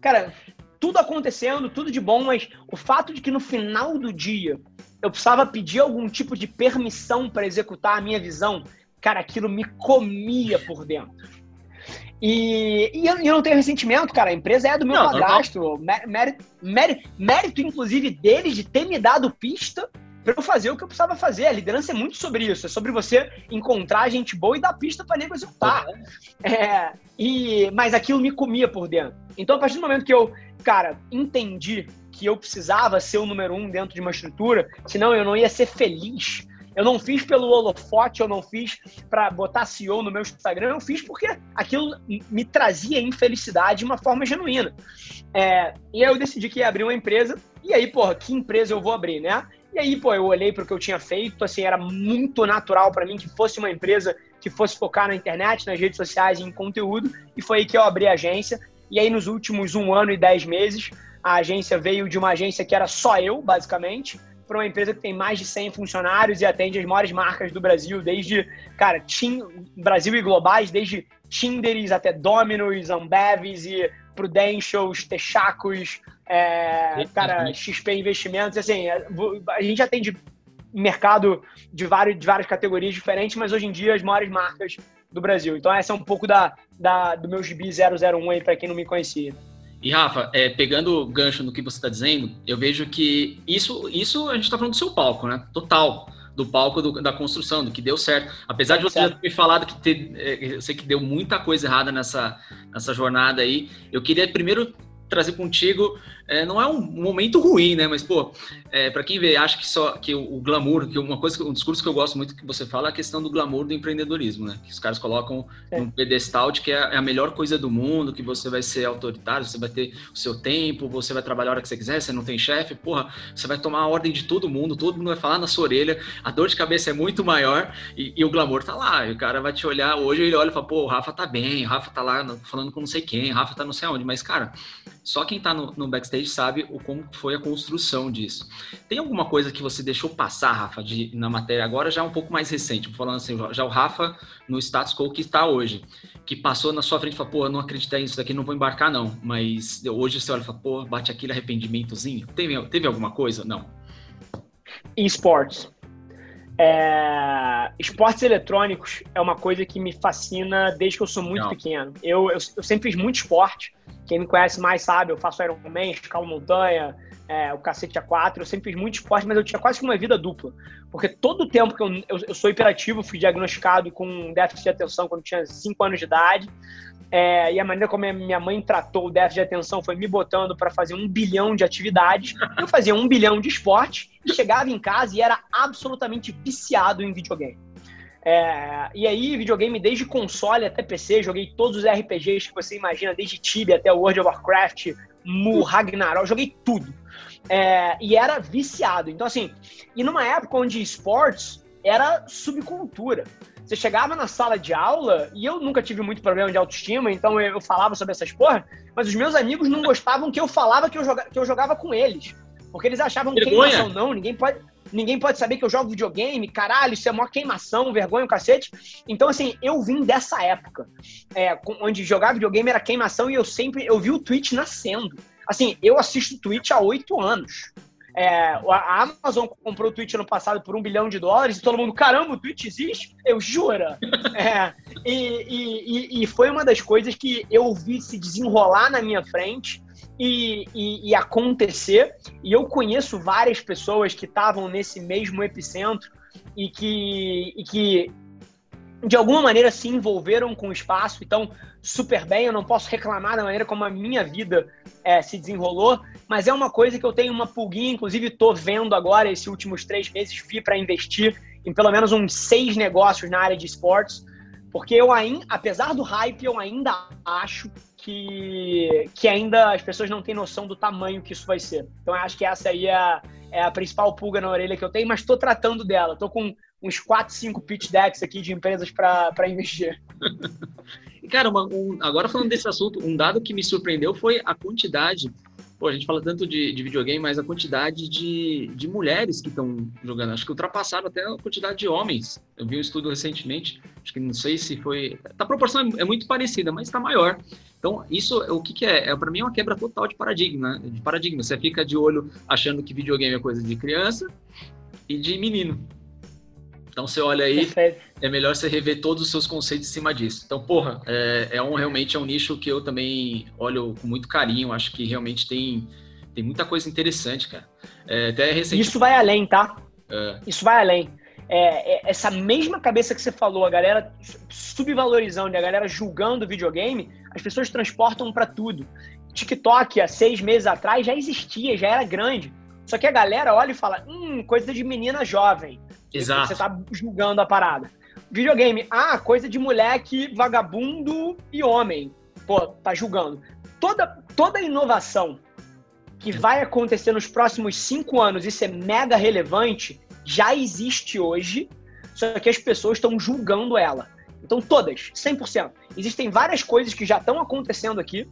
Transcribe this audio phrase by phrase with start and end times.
[0.00, 0.32] Cara,
[0.78, 4.60] tudo acontecendo, tudo de bom, mas o fato de que no final do dia
[5.02, 8.64] eu precisava pedir algum tipo de permissão para executar a minha visão,
[9.00, 11.28] cara, aquilo me comia por dentro.
[12.20, 14.30] E, e eu, eu, não tenho ressentimento, cara.
[14.30, 15.78] A empresa é do meu não, padrasto.
[15.78, 19.88] Mérito, mérito, mérito, inclusive, dele de ter me dado pista
[20.24, 21.46] para eu fazer o que eu precisava fazer.
[21.46, 22.66] A liderança é muito sobre isso.
[22.66, 25.86] É sobre você encontrar gente boa e dar pista para nego executar.
[25.86, 26.02] Uhum.
[26.42, 29.14] É, e, mas aquilo me comia por dentro.
[29.36, 30.32] Então, a partir do momento que eu,
[30.64, 31.86] cara, entendi
[32.18, 35.48] que eu precisava ser o número um dentro de uma estrutura, senão eu não ia
[35.48, 36.46] ser feliz.
[36.74, 38.78] Eu não fiz pelo holofote, eu não fiz
[39.08, 41.96] para botar CEO no meu Instagram, eu fiz porque aquilo
[42.30, 44.74] me trazia infelicidade de uma forma genuína.
[45.32, 48.74] É, e aí eu decidi que ia abrir uma empresa, e aí, porra, que empresa
[48.74, 49.46] eu vou abrir, né?
[49.72, 52.90] E aí, pô, eu olhei para o que eu tinha feito, assim, era muito natural
[52.90, 56.50] para mim que fosse uma empresa que fosse focar na internet, nas redes sociais em
[56.50, 58.58] conteúdo, e foi aí que eu abri a agência.
[58.90, 60.90] E aí, nos últimos um ano e dez meses,
[61.28, 65.00] a agência veio de uma agência que era só eu, basicamente, para uma empresa que
[65.00, 69.42] tem mais de 100 funcionários e atende as maiores marcas do Brasil, desde, cara, tim,
[69.76, 78.56] Brasil e globais, desde Tinderes até Domino's, Ambeves e Prudentials, Texacos, é, cara, XP Investimentos,
[78.56, 80.16] assim, a gente atende
[80.72, 84.78] mercado de, vários, de várias categorias diferentes, mas hoje em dia as maiores marcas
[85.12, 85.58] do Brasil.
[85.58, 88.76] Então essa é um pouco da, da do meu GB 001 aí para quem não
[88.76, 89.34] me conhecia.
[89.80, 93.88] E Rafa, é, pegando o gancho no que você está dizendo, eu vejo que isso,
[93.88, 95.46] isso a gente está falando do seu palco, né?
[95.52, 96.08] Total.
[96.34, 98.32] Do palco do, da construção, do que deu certo.
[98.46, 101.90] Apesar de você ter falado que ter, é, eu sei que deu muita coisa errada
[101.90, 102.38] nessa,
[102.72, 104.72] nessa jornada aí, eu queria primeiro
[105.08, 107.88] trazer contigo é, não é um momento ruim, né?
[107.88, 108.32] Mas, pô,
[108.70, 111.54] é, para quem vê, acha que só que o, o, glamour, que uma coisa, um
[111.54, 114.46] discurso que eu gosto muito que você fala é a questão do glamour do empreendedorismo,
[114.46, 114.58] né?
[114.62, 115.80] Que os caras colocam é.
[115.80, 118.84] um pedestal de que é, é a melhor coisa do mundo, que você vai ser
[118.84, 122.00] autoritário, você vai ter o seu tempo, você vai trabalhar a hora que você quiser,
[122.00, 125.08] você não tem chefe, porra, você vai tomar a ordem de todo mundo, todo mundo
[125.08, 128.30] vai falar na sua orelha, a dor de cabeça é muito maior e, e o
[128.30, 129.06] glamour tá lá.
[129.06, 131.26] E o cara vai te olhar, hoje ele olha e fala, pô, o Rafa tá
[131.26, 133.88] bem, o Rafa tá lá falando com não sei quem, o Rafa tá não sei
[133.88, 134.52] onde, mas, cara,
[135.02, 138.48] só quem tá no, no backstage sabe o como foi a construção disso.
[138.88, 142.32] Tem alguma coisa que você deixou passar, Rafa, de, na matéria agora já um pouco
[142.32, 144.16] mais recente, falando assim, já o Rafa
[144.48, 145.84] no status quo que está hoje,
[146.24, 148.90] que passou na sua frente e falou, pô, não acreditei nisso daqui, não vou embarcar
[148.90, 152.26] não, mas hoje você olha e fala, pô, bate aquele arrependimentozinho.
[152.28, 153.44] Teve, teve alguma coisa?
[153.44, 153.66] Não.
[154.96, 155.70] Esportes.
[156.58, 157.70] É...
[157.78, 161.50] Esportes eletrônicos é uma coisa que me fascina desde que eu sou muito Não.
[161.50, 161.94] pequeno.
[162.02, 163.72] Eu, eu, eu, sempre fiz muito esporte.
[164.06, 166.96] Quem me conhece mais sabe, eu faço Ironman, escalo montanha,
[167.28, 168.38] é, o cacete A4.
[168.38, 170.52] Eu sempre fiz muito esporte, mas eu tinha quase que uma vida dupla.
[170.90, 174.70] Porque todo o tempo que eu, eu, eu sou hiperativo, fui diagnosticado com déficit de
[174.70, 176.48] atenção quando tinha 5 anos de idade.
[177.10, 180.56] É, e a maneira como minha mãe tratou o déficit de atenção foi me botando
[180.56, 182.34] para fazer um bilhão de atividades.
[182.58, 187.12] Eu fazia um bilhão de esporte e chegava em casa e era absolutamente viciado em
[187.12, 187.58] videogame.
[188.22, 193.14] É, e aí, videogame desde console até PC, joguei todos os RPGs que você imagina,
[193.14, 194.88] desde Tibia até World of Warcraft,
[195.24, 196.92] Mu, Ragnarok, joguei tudo.
[197.48, 199.08] É, e era viciado.
[199.08, 199.50] Então, assim,
[199.96, 203.24] e numa época onde esportes era subcultura.
[203.68, 207.38] Você chegava na sala de aula, e eu nunca tive muito problema de autoestima, então
[207.38, 210.96] eu falava sobre essas porra, mas os meus amigos não gostavam que eu falava que
[210.96, 212.34] eu, joga, que eu jogava com eles.
[212.72, 213.68] Porque eles achavam vergonha.
[213.68, 214.58] queimação, não, ninguém pode,
[214.90, 218.70] ninguém pode saber que eu jogo videogame, caralho, isso é maior queimação, vergonha, o cacete.
[219.06, 220.88] Então, assim, eu vim dessa época,
[221.34, 225.14] é, onde jogar videogame era queimação e eu sempre, eu vi o Twitch nascendo.
[225.46, 227.70] Assim, eu assisto Twitch há oito anos.
[228.18, 231.78] É, a Amazon comprou o Twitch ano passado por um bilhão de dólares e todo
[231.78, 233.14] mundo, caramba, o Twitch existe?
[233.24, 233.96] Eu jura?
[234.34, 234.74] é,
[235.06, 239.80] e, e, e, foi uma das coisas que eu vi se desenrolar na minha frente
[240.18, 242.12] e, e, e acontecer.
[242.42, 246.10] E eu conheço várias pessoas que estavam nesse mesmo epicentro
[246.56, 248.10] e que, e que
[249.04, 251.50] de alguma maneira se envolveram com o espaço, então
[251.80, 254.68] super bem, eu não posso reclamar da maneira como a minha vida
[255.04, 258.94] é, se desenrolou, mas é uma coisa que eu tenho uma pulguinha, inclusive estou vendo
[258.94, 263.38] agora, esses últimos três meses, fui para investir em pelo menos uns seis negócios na
[263.38, 264.24] área de esportes,
[264.72, 270.22] porque eu ainda, apesar do hype, eu ainda acho que, que ainda as pessoas não
[270.22, 271.88] têm noção do tamanho que isso vai ser.
[272.02, 274.90] Então eu acho que essa aí é é a principal pulga na orelha que eu
[274.90, 276.14] tenho, mas estou tratando dela.
[276.14, 280.00] Estou com uns 4, 5 pitch decks aqui de empresas para investir.
[281.28, 285.30] Cara, uma, um, agora falando desse assunto, um dado que me surpreendeu foi a quantidade.
[285.78, 289.48] Pô, a gente fala tanto de, de videogame, mas a quantidade de, de mulheres que
[289.48, 290.32] estão jogando.
[290.32, 292.42] Acho que ultrapassaram até a quantidade de homens.
[292.56, 295.20] Eu vi um estudo recentemente, acho que não sei se foi.
[295.38, 297.38] A proporção é muito parecida, mas está maior.
[297.78, 299.10] Então, isso, o que, que é?
[299.10, 300.80] é Para mim é uma quebra total de paradigma.
[300.80, 301.42] De paradigma.
[301.42, 304.26] Você fica de olho achando que videogame é coisa de criança
[305.08, 305.78] e de menino.
[306.98, 308.00] Então você olha aí, Perfeito.
[308.20, 310.42] é melhor você rever todos os seus conceitos em cima disso.
[310.44, 314.26] Então, porra, é, é um realmente é um nicho que eu também olho com muito
[314.26, 314.72] carinho.
[314.72, 315.86] Acho que realmente tem,
[316.34, 317.68] tem muita coisa interessante, cara.
[318.04, 318.82] É, até recente...
[318.82, 319.76] Isso vai além, tá?
[320.10, 320.40] É.
[320.44, 321.08] Isso vai além.
[321.48, 324.12] É, é, essa mesma cabeça que você falou, a galera
[324.48, 328.84] subvalorizando, a galera julgando o videogame, as pessoas transportam para tudo.
[329.32, 332.52] TikTok, há seis meses atrás, já existia, já era grande.
[332.88, 335.78] Só que a galera olha e fala, hum, coisa de menina jovem.
[336.12, 336.48] Exato.
[336.48, 337.90] Você tá julgando a parada.
[338.30, 342.10] Videogame, ah, coisa de moleque, vagabundo e homem.
[342.46, 343.42] Pô, tá julgando.
[343.78, 345.38] Toda, toda inovação
[346.18, 351.68] que vai acontecer nos próximos cinco anos e ser mega relevante já existe hoje,
[352.14, 354.08] só que as pessoas estão julgando ela.
[354.42, 355.70] Então, todas, 100%.
[355.94, 358.26] Existem várias coisas que já estão acontecendo aqui,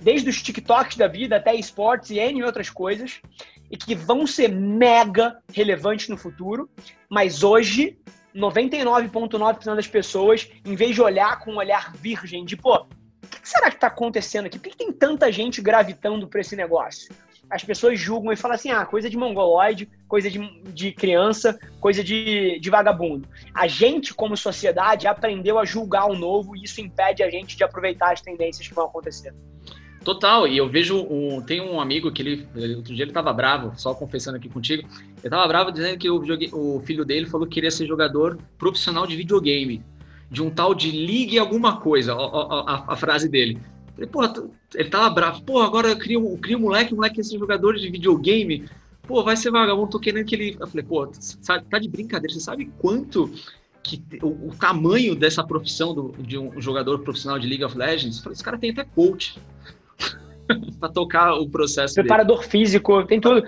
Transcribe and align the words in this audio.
desde 0.00 0.30
os 0.30 0.40
TikToks 0.40 0.96
da 0.96 1.06
vida 1.06 1.36
até 1.36 1.54
esportes 1.54 2.08
e 2.08 2.18
N 2.18 2.42
outras 2.42 2.70
coisas, 2.70 3.20
e 3.70 3.76
que 3.76 3.94
vão 3.94 4.26
ser 4.26 4.48
mega 4.48 5.38
relevantes 5.52 6.08
no 6.08 6.16
futuro, 6.16 6.68
mas 7.08 7.42
hoje 7.42 7.98
99,9% 8.34 9.74
das 9.74 9.86
pessoas, 9.86 10.50
em 10.64 10.74
vez 10.74 10.94
de 10.94 11.02
olhar 11.02 11.40
com 11.40 11.52
um 11.52 11.56
olhar 11.56 11.92
virgem 11.94 12.44
de, 12.44 12.56
pô, 12.56 12.76
o 12.76 12.86
que 13.26 13.48
será 13.48 13.68
que 13.68 13.76
está 13.76 13.88
acontecendo 13.88 14.46
aqui? 14.46 14.58
Por 14.58 14.70
que, 14.70 14.76
tem 14.76 14.92
tanta 14.92 15.30
gente 15.30 15.60
gravitando 15.60 16.28
para 16.28 16.40
esse 16.40 16.54
negócio? 16.54 17.12
As 17.50 17.64
pessoas 17.64 17.98
julgam 17.98 18.30
e 18.30 18.36
falam 18.36 18.54
assim: 18.54 18.70
ah, 18.70 18.84
coisa 18.84 19.08
de 19.08 19.16
mongoloide, 19.16 19.88
coisa 20.06 20.30
de, 20.30 20.38
de 20.70 20.92
criança, 20.92 21.58
coisa 21.80 22.04
de, 22.04 22.60
de 22.60 22.70
vagabundo. 22.70 23.26
A 23.54 23.66
gente, 23.66 24.12
como 24.12 24.36
sociedade, 24.36 25.06
aprendeu 25.06 25.58
a 25.58 25.64
julgar 25.64 26.10
o 26.10 26.14
novo 26.14 26.54
e 26.54 26.64
isso 26.64 26.80
impede 26.80 27.22
a 27.22 27.30
gente 27.30 27.56
de 27.56 27.64
aproveitar 27.64 28.12
as 28.12 28.20
tendências 28.20 28.68
que 28.68 28.74
vão 28.74 28.84
acontecer. 28.84 29.34
Total, 30.08 30.48
e 30.48 30.56
eu 30.56 30.66
vejo 30.66 30.96
um, 31.02 31.42
tem 31.42 31.60
um 31.60 31.78
amigo 31.78 32.10
que 32.10 32.22
ele, 32.22 32.48
outro 32.76 32.94
dia 32.94 33.04
ele 33.04 33.12
tava 33.12 33.30
bravo, 33.30 33.74
só 33.76 33.92
confessando 33.92 34.38
aqui 34.38 34.48
contigo, 34.48 34.88
ele 35.22 35.28
tava 35.28 35.46
bravo 35.46 35.70
dizendo 35.70 35.98
que 35.98 36.08
o, 36.08 36.22
o 36.54 36.80
filho 36.80 37.04
dele 37.04 37.26
falou 37.26 37.46
que 37.46 37.52
queria 37.52 37.70
ser 37.70 37.86
jogador 37.86 38.38
profissional 38.56 39.06
de 39.06 39.14
videogame, 39.14 39.84
de 40.30 40.42
um 40.42 40.48
tal 40.48 40.74
de 40.74 40.90
ligue 40.90 41.38
alguma 41.38 41.78
coisa, 41.78 42.14
a, 42.14 42.16
a, 42.16 42.84
a 42.94 42.96
frase 42.96 43.28
dele. 43.28 43.58
Falei, 43.92 44.08
porra, 44.08 44.32
ele 44.76 44.88
tava 44.88 45.10
bravo, 45.10 45.42
pô, 45.42 45.60
agora 45.60 45.88
eu 45.88 45.98
crio, 45.98 46.26
eu 46.26 46.38
crio 46.38 46.56
um 46.56 46.62
moleque, 46.62 46.94
um 46.94 46.96
moleque 46.96 47.16
quer 47.16 47.24
ser 47.24 47.38
jogador 47.38 47.76
de 47.76 47.90
videogame, 47.90 48.66
pô, 49.06 49.22
vai 49.22 49.36
ser 49.36 49.50
vagabundo, 49.50 49.90
tô 49.90 50.00
querendo 50.00 50.24
que 50.24 50.34
ele. 50.34 50.56
Eu 50.58 50.66
falei, 50.66 50.86
pô, 50.86 51.06
tá 51.68 51.78
de 51.78 51.86
brincadeira, 51.86 52.32
você 52.32 52.40
sabe 52.40 52.72
quanto 52.78 53.30
que 53.82 54.02
o, 54.22 54.48
o 54.48 54.54
tamanho 54.58 55.14
dessa 55.14 55.44
profissão 55.44 55.92
do, 55.92 56.14
de 56.18 56.38
um 56.38 56.58
jogador 56.62 57.00
profissional 57.00 57.38
de 57.38 57.46
League 57.46 57.62
of 57.62 57.76
Legends? 57.76 58.16
Eu 58.16 58.22
falei, 58.22 58.34
esse 58.34 58.44
cara 58.44 58.56
tem 58.56 58.70
até 58.70 58.84
coach. 58.84 59.38
para 60.78 60.88
tocar 60.88 61.34
o 61.34 61.48
processo. 61.48 61.94
Preparador 61.94 62.38
dele. 62.38 62.50
físico, 62.50 63.04
tem 63.04 63.20
tudo. 63.20 63.42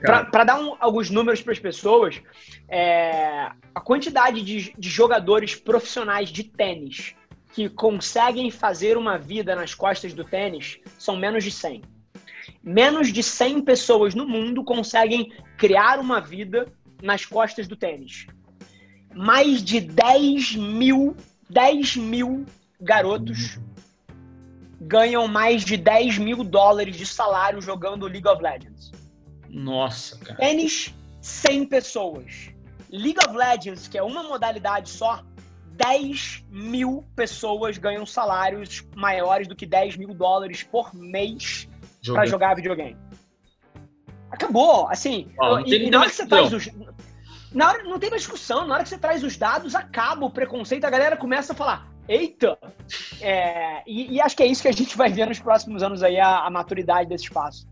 Para 0.00 0.44
dar 0.44 0.60
um, 0.60 0.76
alguns 0.80 1.10
números 1.10 1.40
para 1.42 1.52
as 1.52 1.58
pessoas, 1.58 2.20
é, 2.68 3.50
a 3.74 3.80
quantidade 3.80 4.42
de, 4.42 4.74
de 4.76 4.88
jogadores 4.88 5.54
profissionais 5.54 6.30
de 6.30 6.44
tênis 6.44 7.14
que 7.52 7.68
conseguem 7.68 8.50
fazer 8.50 8.96
uma 8.96 9.18
vida 9.18 9.54
nas 9.54 9.74
costas 9.74 10.14
do 10.14 10.24
tênis 10.24 10.78
são 10.98 11.16
menos 11.16 11.44
de 11.44 11.50
100. 11.50 11.82
Menos 12.62 13.12
de 13.12 13.22
100 13.22 13.62
pessoas 13.62 14.14
no 14.14 14.26
mundo 14.26 14.64
conseguem 14.64 15.32
criar 15.56 15.98
uma 15.98 16.20
vida 16.20 16.66
nas 17.02 17.26
costas 17.26 17.68
do 17.68 17.76
tênis. 17.76 18.26
Mais 19.14 19.62
de 19.62 19.80
10 19.80 20.56
mil, 20.56 21.14
10 21.50 21.96
mil 21.96 22.46
garotos 22.80 23.58
ganham 24.82 25.28
mais 25.28 25.64
de 25.64 25.76
10 25.76 26.18
mil 26.18 26.42
dólares 26.42 26.96
de 26.96 27.06
salário 27.06 27.60
jogando 27.60 28.06
League 28.06 28.26
of 28.28 28.42
Legends. 28.42 28.90
Nossa, 29.48 30.18
cara. 30.18 30.38
Tênis, 30.38 30.94
100 31.20 31.66
pessoas. 31.66 32.50
League 32.90 33.18
of 33.26 33.36
Legends, 33.36 33.88
que 33.88 33.96
é 33.96 34.02
uma 34.02 34.22
modalidade 34.22 34.90
só, 34.90 35.22
10 35.72 36.44
mil 36.50 37.04
pessoas 37.16 37.78
ganham 37.78 38.04
salários 38.04 38.86
maiores 38.94 39.48
do 39.48 39.56
que 39.56 39.66
10 39.66 39.96
mil 39.96 40.14
dólares 40.14 40.62
por 40.62 40.94
mês 40.94 41.68
para 42.04 42.26
jogar 42.26 42.54
videogame. 42.54 42.96
Acabou, 44.30 44.88
assim. 44.88 45.30
Ó, 45.38 45.60
e, 45.60 45.86
e 45.86 45.90
na 45.90 46.00
hora 46.00 46.10
que 46.10 46.16
você 46.16 46.26
traz 46.26 46.52
os. 46.52 46.68
Na 47.52 47.68
hora, 47.68 47.82
não 47.84 47.98
tem 47.98 48.08
mais 48.08 48.22
discussão, 48.22 48.66
na 48.66 48.74
hora 48.74 48.82
que 48.82 48.88
você 48.88 48.98
traz 48.98 49.22
os 49.22 49.36
dados, 49.36 49.74
acaba 49.74 50.24
o 50.24 50.30
preconceito, 50.30 50.84
a 50.84 50.90
galera 50.90 51.16
começa 51.16 51.52
a 51.52 51.56
falar: 51.56 51.91
eita! 52.12 52.58
É, 53.20 53.82
e, 53.86 54.14
e, 54.14 54.20
acho 54.20 54.36
que 54.36 54.42
é 54.42 54.46
isso 54.46 54.62
que 54.62 54.68
a 54.68 54.72
gente 54.72 54.96
vai 54.96 55.10
ver 55.10 55.26
nos 55.26 55.40
próximos 55.40 55.82
anos 55.82 56.02
aí, 56.02 56.18
a, 56.18 56.46
a 56.46 56.50
maturidade 56.50 57.08
desse 57.08 57.24
espaço. 57.24 57.66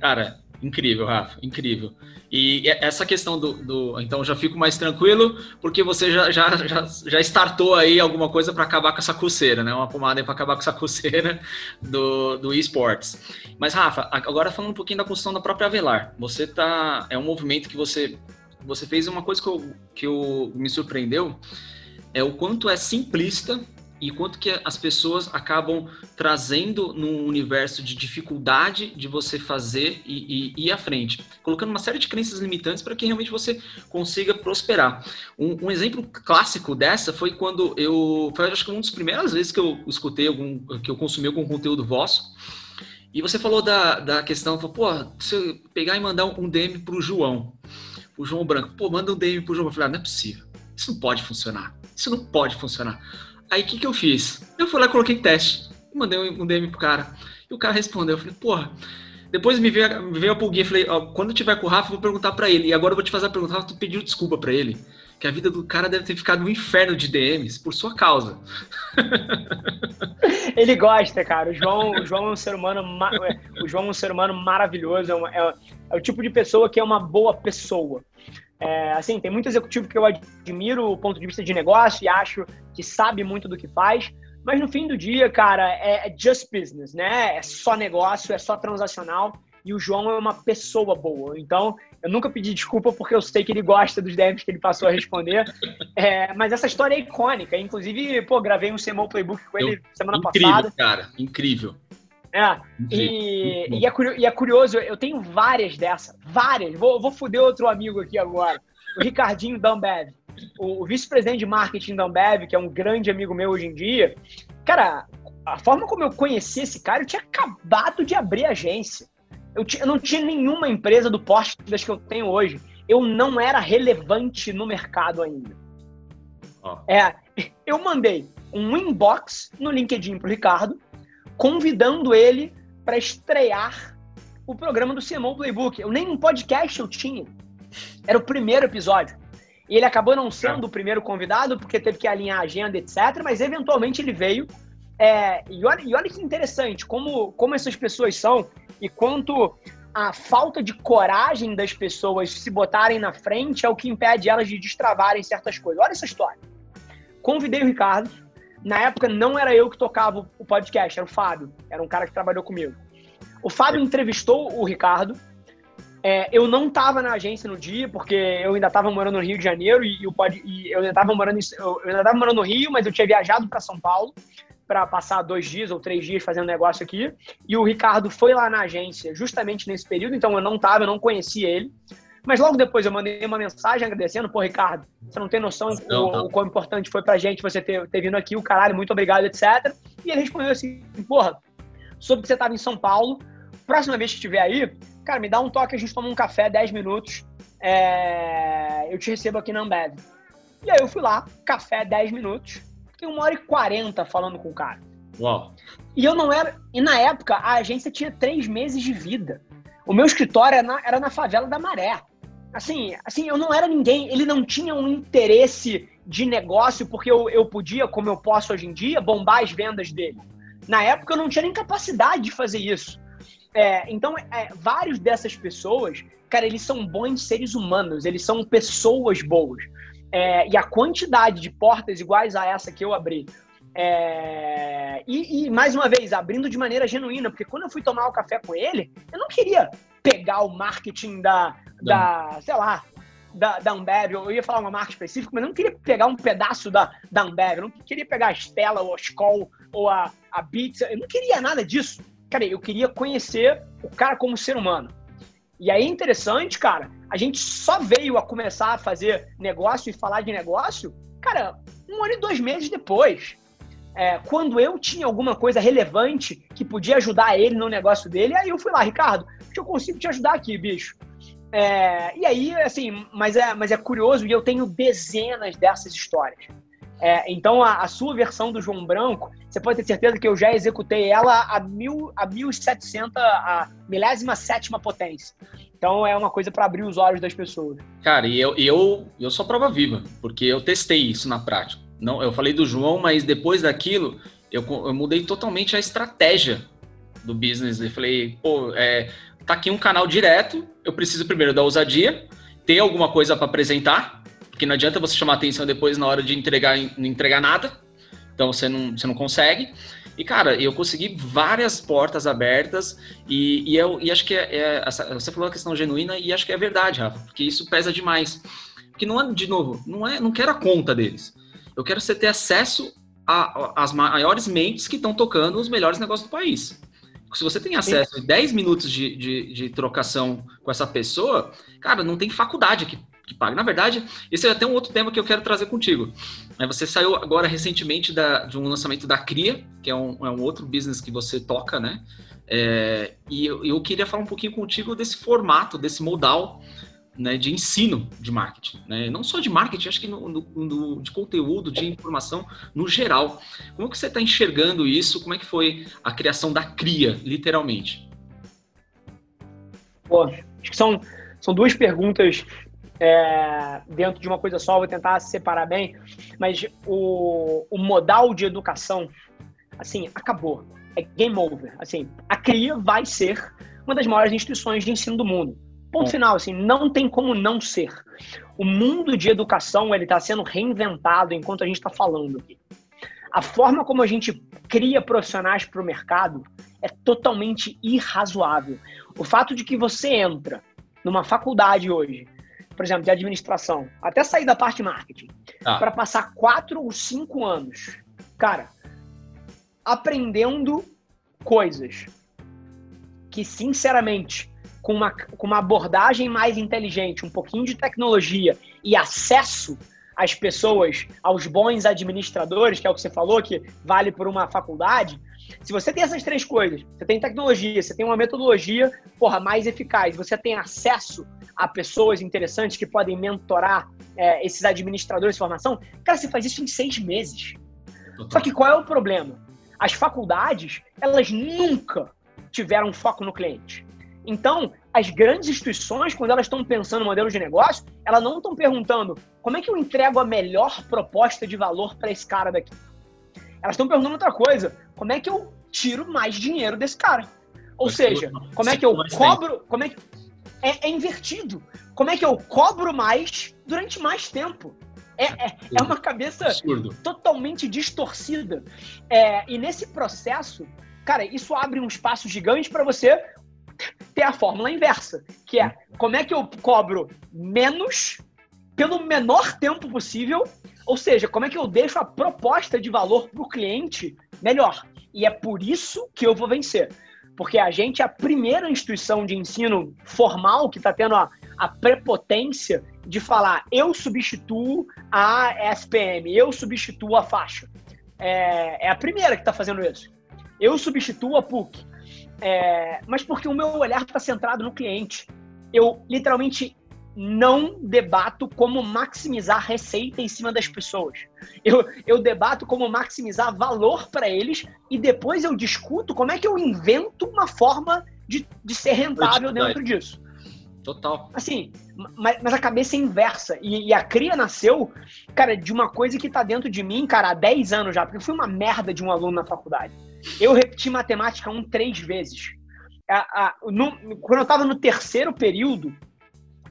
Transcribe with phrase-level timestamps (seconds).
[0.00, 1.92] Cara, incrível, Rafa, incrível.
[2.36, 6.84] E essa questão do, do, Então já fico mais tranquilo, porque você já, já, já,
[7.06, 9.72] já startou aí alguma coisa para acabar com essa coceira, né?
[9.72, 11.40] Uma pomada para acabar com essa coceira
[11.80, 13.16] do, do esportes.
[13.56, 16.12] Mas, Rafa, agora falando um pouquinho da construção da própria Avelar.
[16.18, 17.06] Você tá.
[17.08, 18.18] É um movimento que você.
[18.66, 21.38] Você fez uma coisa que, eu, que eu, me surpreendeu,
[22.14, 23.60] é o quanto é simplista
[24.00, 30.52] e quanto que as pessoas acabam trazendo num universo de dificuldade de você fazer e,
[30.56, 34.34] e, ir à frente, colocando uma série de crenças limitantes para que realmente você consiga
[34.34, 35.04] prosperar.
[35.38, 39.50] Um, um, exemplo clássico dessa foi quando eu, foi acho que uma das primeiras vezes
[39.50, 42.34] que eu escutei algum, que eu consumi algum conteúdo vosso,
[43.12, 44.86] e você falou da, da questão, falou, pô,
[45.20, 47.52] se eu pegar e mandar um DM para o João,
[48.18, 50.02] o João Branco, pô, manda um DM para o João, eu falei, ah, não é
[50.02, 50.44] possível,
[50.76, 53.00] isso não pode funcionar, isso não pode funcionar.
[53.50, 54.42] Aí o que, que eu fiz?
[54.58, 55.68] Eu fui lá coloquei teste.
[55.94, 57.14] Mandei um DM pro cara.
[57.48, 58.14] E o cara respondeu.
[58.14, 58.72] Eu falei, porra.
[59.30, 60.64] Depois me veio, me veio a pulguinha.
[60.64, 62.68] Falei, ó, quando eu tiver com o Rafa, eu vou perguntar para ele.
[62.68, 63.54] E agora eu vou te fazer a pergunta.
[63.54, 64.76] Rafa, tu pediu desculpa para ele.
[65.20, 68.38] Que a vida do cara deve ter ficado um inferno de DMs por sua causa.
[70.56, 71.50] Ele gosta, cara.
[71.50, 72.80] O João, o João é um ser humano,
[73.24, 75.10] é, o João é um ser humano maravilhoso.
[75.10, 75.54] É, uma, é,
[75.90, 78.02] é o tipo de pessoa que é uma boa pessoa.
[78.64, 82.08] É, assim, tem muito executivo que eu admiro o ponto de vista de negócio e
[82.08, 84.10] acho que sabe muito do que faz,
[84.42, 87.36] mas no fim do dia, cara, é, é just business, né?
[87.36, 89.32] É só negócio, é só transacional
[89.64, 91.38] e o João é uma pessoa boa.
[91.38, 94.58] Então, eu nunca pedi desculpa porque eu sei que ele gosta dos DMs que ele
[94.58, 95.44] passou a responder.
[95.96, 97.56] É, mas essa história é icônica.
[97.56, 100.68] Inclusive, pô, gravei um CMO Playbook com ele semana incrível, passada.
[100.68, 101.10] Incrível, cara.
[101.16, 101.74] Incrível.
[102.34, 106.74] É, e, e, é curioso, e, é curioso, eu tenho várias dessas, várias.
[106.74, 108.60] Vou, vou foder outro amigo aqui agora,
[108.98, 110.12] o Ricardinho Dambev,
[110.58, 113.74] o, o vice-presidente de marketing da Ambev, que é um grande amigo meu hoje em
[113.74, 114.16] dia.
[114.64, 115.06] Cara,
[115.46, 119.06] a forma como eu conheci esse cara, eu tinha acabado de abrir agência.
[119.54, 122.60] Eu, eu não tinha nenhuma empresa do porte das que eu tenho hoje.
[122.88, 125.56] Eu não era relevante no mercado ainda.
[126.62, 126.78] Oh.
[126.88, 127.14] É,
[127.64, 130.78] eu mandei um inbox no LinkedIn pro Ricardo,
[131.36, 132.52] convidando ele
[132.84, 133.96] para estrear
[134.46, 135.80] o programa do CMO Playbook.
[135.80, 137.24] Eu nem um podcast eu tinha.
[138.06, 139.16] Era o primeiro episódio.
[139.68, 143.22] E ele acabou não sendo o primeiro convidado, porque teve que alinhar a agenda, etc.
[143.22, 144.46] Mas eventualmente ele veio.
[144.98, 148.48] É, e, olha, e olha que interessante como, como essas pessoas são
[148.80, 149.56] e quanto
[149.92, 154.46] a falta de coragem das pessoas se botarem na frente é o que impede elas
[154.46, 155.82] de destravarem certas coisas.
[155.82, 156.38] Olha essa história.
[157.22, 158.10] Convidei o Ricardo,
[158.64, 161.52] na época, não era eu que tocava o podcast, era o Fábio.
[161.68, 162.74] Era um cara que trabalhou comigo.
[163.42, 165.14] O Fábio entrevistou o Ricardo.
[166.02, 169.38] É, eu não estava na agência no dia, porque eu ainda estava morando no Rio
[169.38, 171.38] de Janeiro e, pod, e eu ainda estava morando,
[172.14, 174.14] morando no Rio, mas eu tinha viajado para São Paulo
[174.66, 177.12] para passar dois dias ou três dias fazendo negócio aqui.
[177.46, 180.88] E o Ricardo foi lá na agência justamente nesse período, então eu não estava, eu
[180.88, 181.70] não conhecia ele.
[182.26, 186.06] Mas logo depois eu mandei uma mensagem agradecendo, pô, Ricardo, você não tem noção não,
[186.06, 188.92] o, o quão importante foi pra gente você ter, ter vindo aqui, o caralho, muito
[188.92, 189.74] obrigado, etc.
[190.04, 191.36] E ele respondeu assim, porra,
[191.98, 193.18] soube que você tava em São Paulo,
[193.66, 196.48] próxima vez que estiver aí, cara, me dá um toque, a gente toma um café,
[196.48, 197.26] 10 minutos,
[197.60, 198.92] é...
[198.92, 199.94] eu te recebo aqui na Ambev.
[200.64, 204.48] E aí eu fui lá, café, 10 minutos, fiquei uma hora e 40 falando com
[204.48, 204.80] o cara.
[205.20, 205.54] Uau.
[205.94, 206.56] E eu não era.
[206.72, 209.40] E na época, a agência tinha três meses de vida.
[209.86, 212.00] O meu escritório era na, era na favela da Maré
[212.54, 217.28] assim, assim, eu não era ninguém, ele não tinha um interesse de negócio porque eu,
[217.28, 220.18] eu podia, como eu posso hoje em dia, bombar as vendas dele.
[220.68, 223.00] Na época eu não tinha nem capacidade de fazer isso.
[223.52, 229.20] É, então, é, vários dessas pessoas, cara, eles são bons seres humanos, eles são pessoas
[229.20, 229.62] boas.
[230.10, 233.26] É, e a quantidade de portas iguais a essa que eu abri,
[233.74, 238.06] é, e, e, mais uma vez, abrindo de maneira genuína, porque quando eu fui tomar
[238.06, 239.68] o café com ele, eu não queria
[240.02, 242.84] pegar o marketing da, da sei lá,
[243.34, 246.14] da, da Ambev, eu ia falar uma marca específica, mas eu não queria pegar um
[246.14, 250.12] pedaço da, da Ambev, eu não queria pegar a Stella, ou a Skoll, ou a,
[250.30, 252.00] a Beats, eu não queria nada disso.
[252.30, 254.88] Cara, eu queria conhecer o cara como ser humano.
[255.58, 260.20] E aí, interessante, cara, a gente só veio a começar a fazer negócio e falar
[260.20, 261.56] de negócio, cara,
[261.88, 263.36] um ano e dois meses depois
[263.94, 268.48] é, quando eu tinha alguma coisa relevante que podia ajudar ele no negócio dele, aí
[268.48, 270.96] eu fui lá, Ricardo, que eu consigo te ajudar aqui, bicho.
[271.52, 276.48] É, e aí, assim, mas é, mas é curioso e eu tenho dezenas dessas histórias.
[277.00, 280.34] É, então, a, a, sua versão do João Branco, você pode ter certeza que eu
[280.34, 285.34] já executei ela a, mil, a 1700, a milésima sétima potência.
[285.76, 287.78] Então, é uma coisa para abrir os olhos das pessoas.
[288.02, 291.83] Cara, e eu, eu, eu sou prova viva, porque eu testei isso na prática.
[292.04, 294.20] Não, eu falei do João, mas depois daquilo,
[294.52, 296.60] eu, eu mudei totalmente a estratégia
[297.24, 297.80] do business.
[297.80, 299.10] Eu falei, pô, é,
[299.46, 302.28] tá aqui um canal direto, eu preciso primeiro da ousadia,
[302.66, 306.38] ter alguma coisa para apresentar, porque não adianta você chamar atenção depois na hora de
[306.38, 307.72] entregar, não entregar nada.
[308.34, 309.72] Então você não, você não consegue.
[310.18, 315.14] E, cara, eu consegui várias portas abertas e, e, eu, e acho que é, é,
[315.14, 318.42] você falou a questão genuína e acho que é verdade, Rafa, porque isso pesa demais.
[318.90, 321.34] Porque não é, de novo, não é, não quero a conta deles.
[321.76, 322.92] Eu quero você ter acesso
[323.26, 326.80] às maiores mentes que estão tocando os melhores negócios do país.
[327.32, 332.04] Se você tem acesso a 10 minutos de, de, de, trocação com essa pessoa, cara,
[332.04, 333.56] não tem faculdade que que paga.
[333.56, 336.12] Na verdade, esse é até um outro tema que eu quero trazer contigo.
[336.58, 340.30] É, você saiu agora recentemente da, de um lançamento da Cria, que é um, é
[340.30, 342.02] um outro business que você toca, né?
[342.46, 346.60] É, e eu, eu, queria falar um pouquinho contigo desse formato, desse modal
[347.16, 348.82] né, de ensino de marketing.
[348.86, 349.10] Né?
[349.10, 353.40] Não só de marketing, acho que no, no, no, de conteúdo, de informação no geral.
[353.76, 355.22] Como que você está enxergando isso?
[355.22, 358.08] Como é que foi a criação da Cria, literalmente?
[360.04, 361.00] Pô, acho que são,
[361.40, 362.44] são duas perguntas
[363.00, 365.96] é, dentro de uma coisa só, vou tentar separar bem,
[366.38, 369.08] mas o, o modal de educação,
[369.78, 370.64] assim, acabou.
[370.96, 371.74] É game over.
[371.78, 373.52] Assim, a CRIA vai ser
[373.84, 375.58] uma das maiores instituições de ensino do mundo.
[375.94, 377.88] Ponto final, assim, não tem como não ser.
[378.58, 382.58] O mundo de educação, ele está sendo reinventado enquanto a gente está falando aqui.
[383.32, 384.32] A forma como a gente
[384.68, 386.42] cria profissionais para o mercado
[386.82, 388.76] é totalmente irrazoável.
[389.16, 390.60] O fato de que você entra
[391.04, 392.26] numa faculdade hoje
[392.76, 395.28] por exemplo, de administração, até sair da parte de marketing,
[395.64, 395.78] ah.
[395.78, 397.96] para passar quatro ou cinco anos,
[398.36, 398.68] cara,
[399.84, 400.84] aprendendo
[401.44, 402.06] coisas
[403.30, 404.52] que, sinceramente,
[404.84, 409.78] com uma, com uma abordagem mais inteligente, um pouquinho de tecnologia e acesso
[410.14, 414.46] às pessoas, aos bons administradores, que é o que você falou, que vale por uma
[414.46, 415.18] faculdade.
[415.62, 419.66] Se você tem essas três coisas, você tem tecnologia, você tem uma metodologia, porra, mais
[419.66, 425.80] eficaz, você tem acesso a pessoas interessantes que podem mentorar é, esses administradores de formação,
[426.04, 427.54] cara, você faz isso em seis meses.
[428.30, 429.42] Só que qual é o problema?
[429.78, 432.12] As faculdades, elas nunca
[432.52, 433.84] tiveram foco no cliente.
[434.26, 438.54] Então, as grandes instituições, quando elas estão pensando no modelo de negócio, elas não estão
[438.54, 442.72] perguntando como é que eu entrego a melhor proposta de valor para esse cara daqui.
[443.62, 447.28] Elas estão perguntando outra coisa: como é que eu tiro mais dinheiro desse cara?
[447.76, 449.96] Ou seja, como é que eu cobro, como é que
[450.64, 451.62] é, é, invertido.
[451.94, 454.74] Como é que eu cobro mais durante mais tempo?
[455.16, 456.94] É, é, é uma cabeça Absurdo.
[457.02, 458.64] totalmente distorcida.
[459.10, 460.66] É, e nesse processo,
[461.04, 463.22] cara, isso abre um espaço gigante para você
[464.14, 468.18] ter a fórmula inversa, que é como é que eu cobro menos
[468.76, 470.44] pelo menor tempo possível,
[470.86, 474.86] ou seja, como é que eu deixo a proposta de valor para o cliente melhor.
[475.12, 476.90] E é por isso que eu vou vencer
[477.36, 481.68] porque a gente é a primeira instituição de ensino formal que está tendo a, a
[481.68, 487.68] prepotência de falar eu substituo a SPM, eu substituo a faixa.
[488.18, 490.12] É, é a primeira que está fazendo isso.
[490.60, 491.84] Eu substituo a PUC.
[492.40, 495.26] É, mas porque o meu olhar está centrado no cliente.
[495.72, 496.76] Eu literalmente
[497.16, 501.18] não debato como maximizar receita em cima das pessoas.
[501.64, 506.46] Eu, eu debato como maximizar valor para eles e depois eu discuto como é que
[506.46, 510.22] eu invento uma forma de, de ser rentável dentro disso.
[510.82, 511.30] Total.
[511.32, 511.72] Assim,
[512.14, 513.58] mas, mas a cabeça é inversa.
[513.62, 514.92] E, e, a cria nasceu,
[515.34, 518.18] cara, de uma coisa que tá dentro de mim, cara, há 10 anos já, porque
[518.18, 519.94] eu fui uma merda de um aluno na faculdade.
[520.40, 522.52] Eu repeti matemática um três vezes.
[523.08, 525.94] A, a, no, quando eu tava no terceiro período,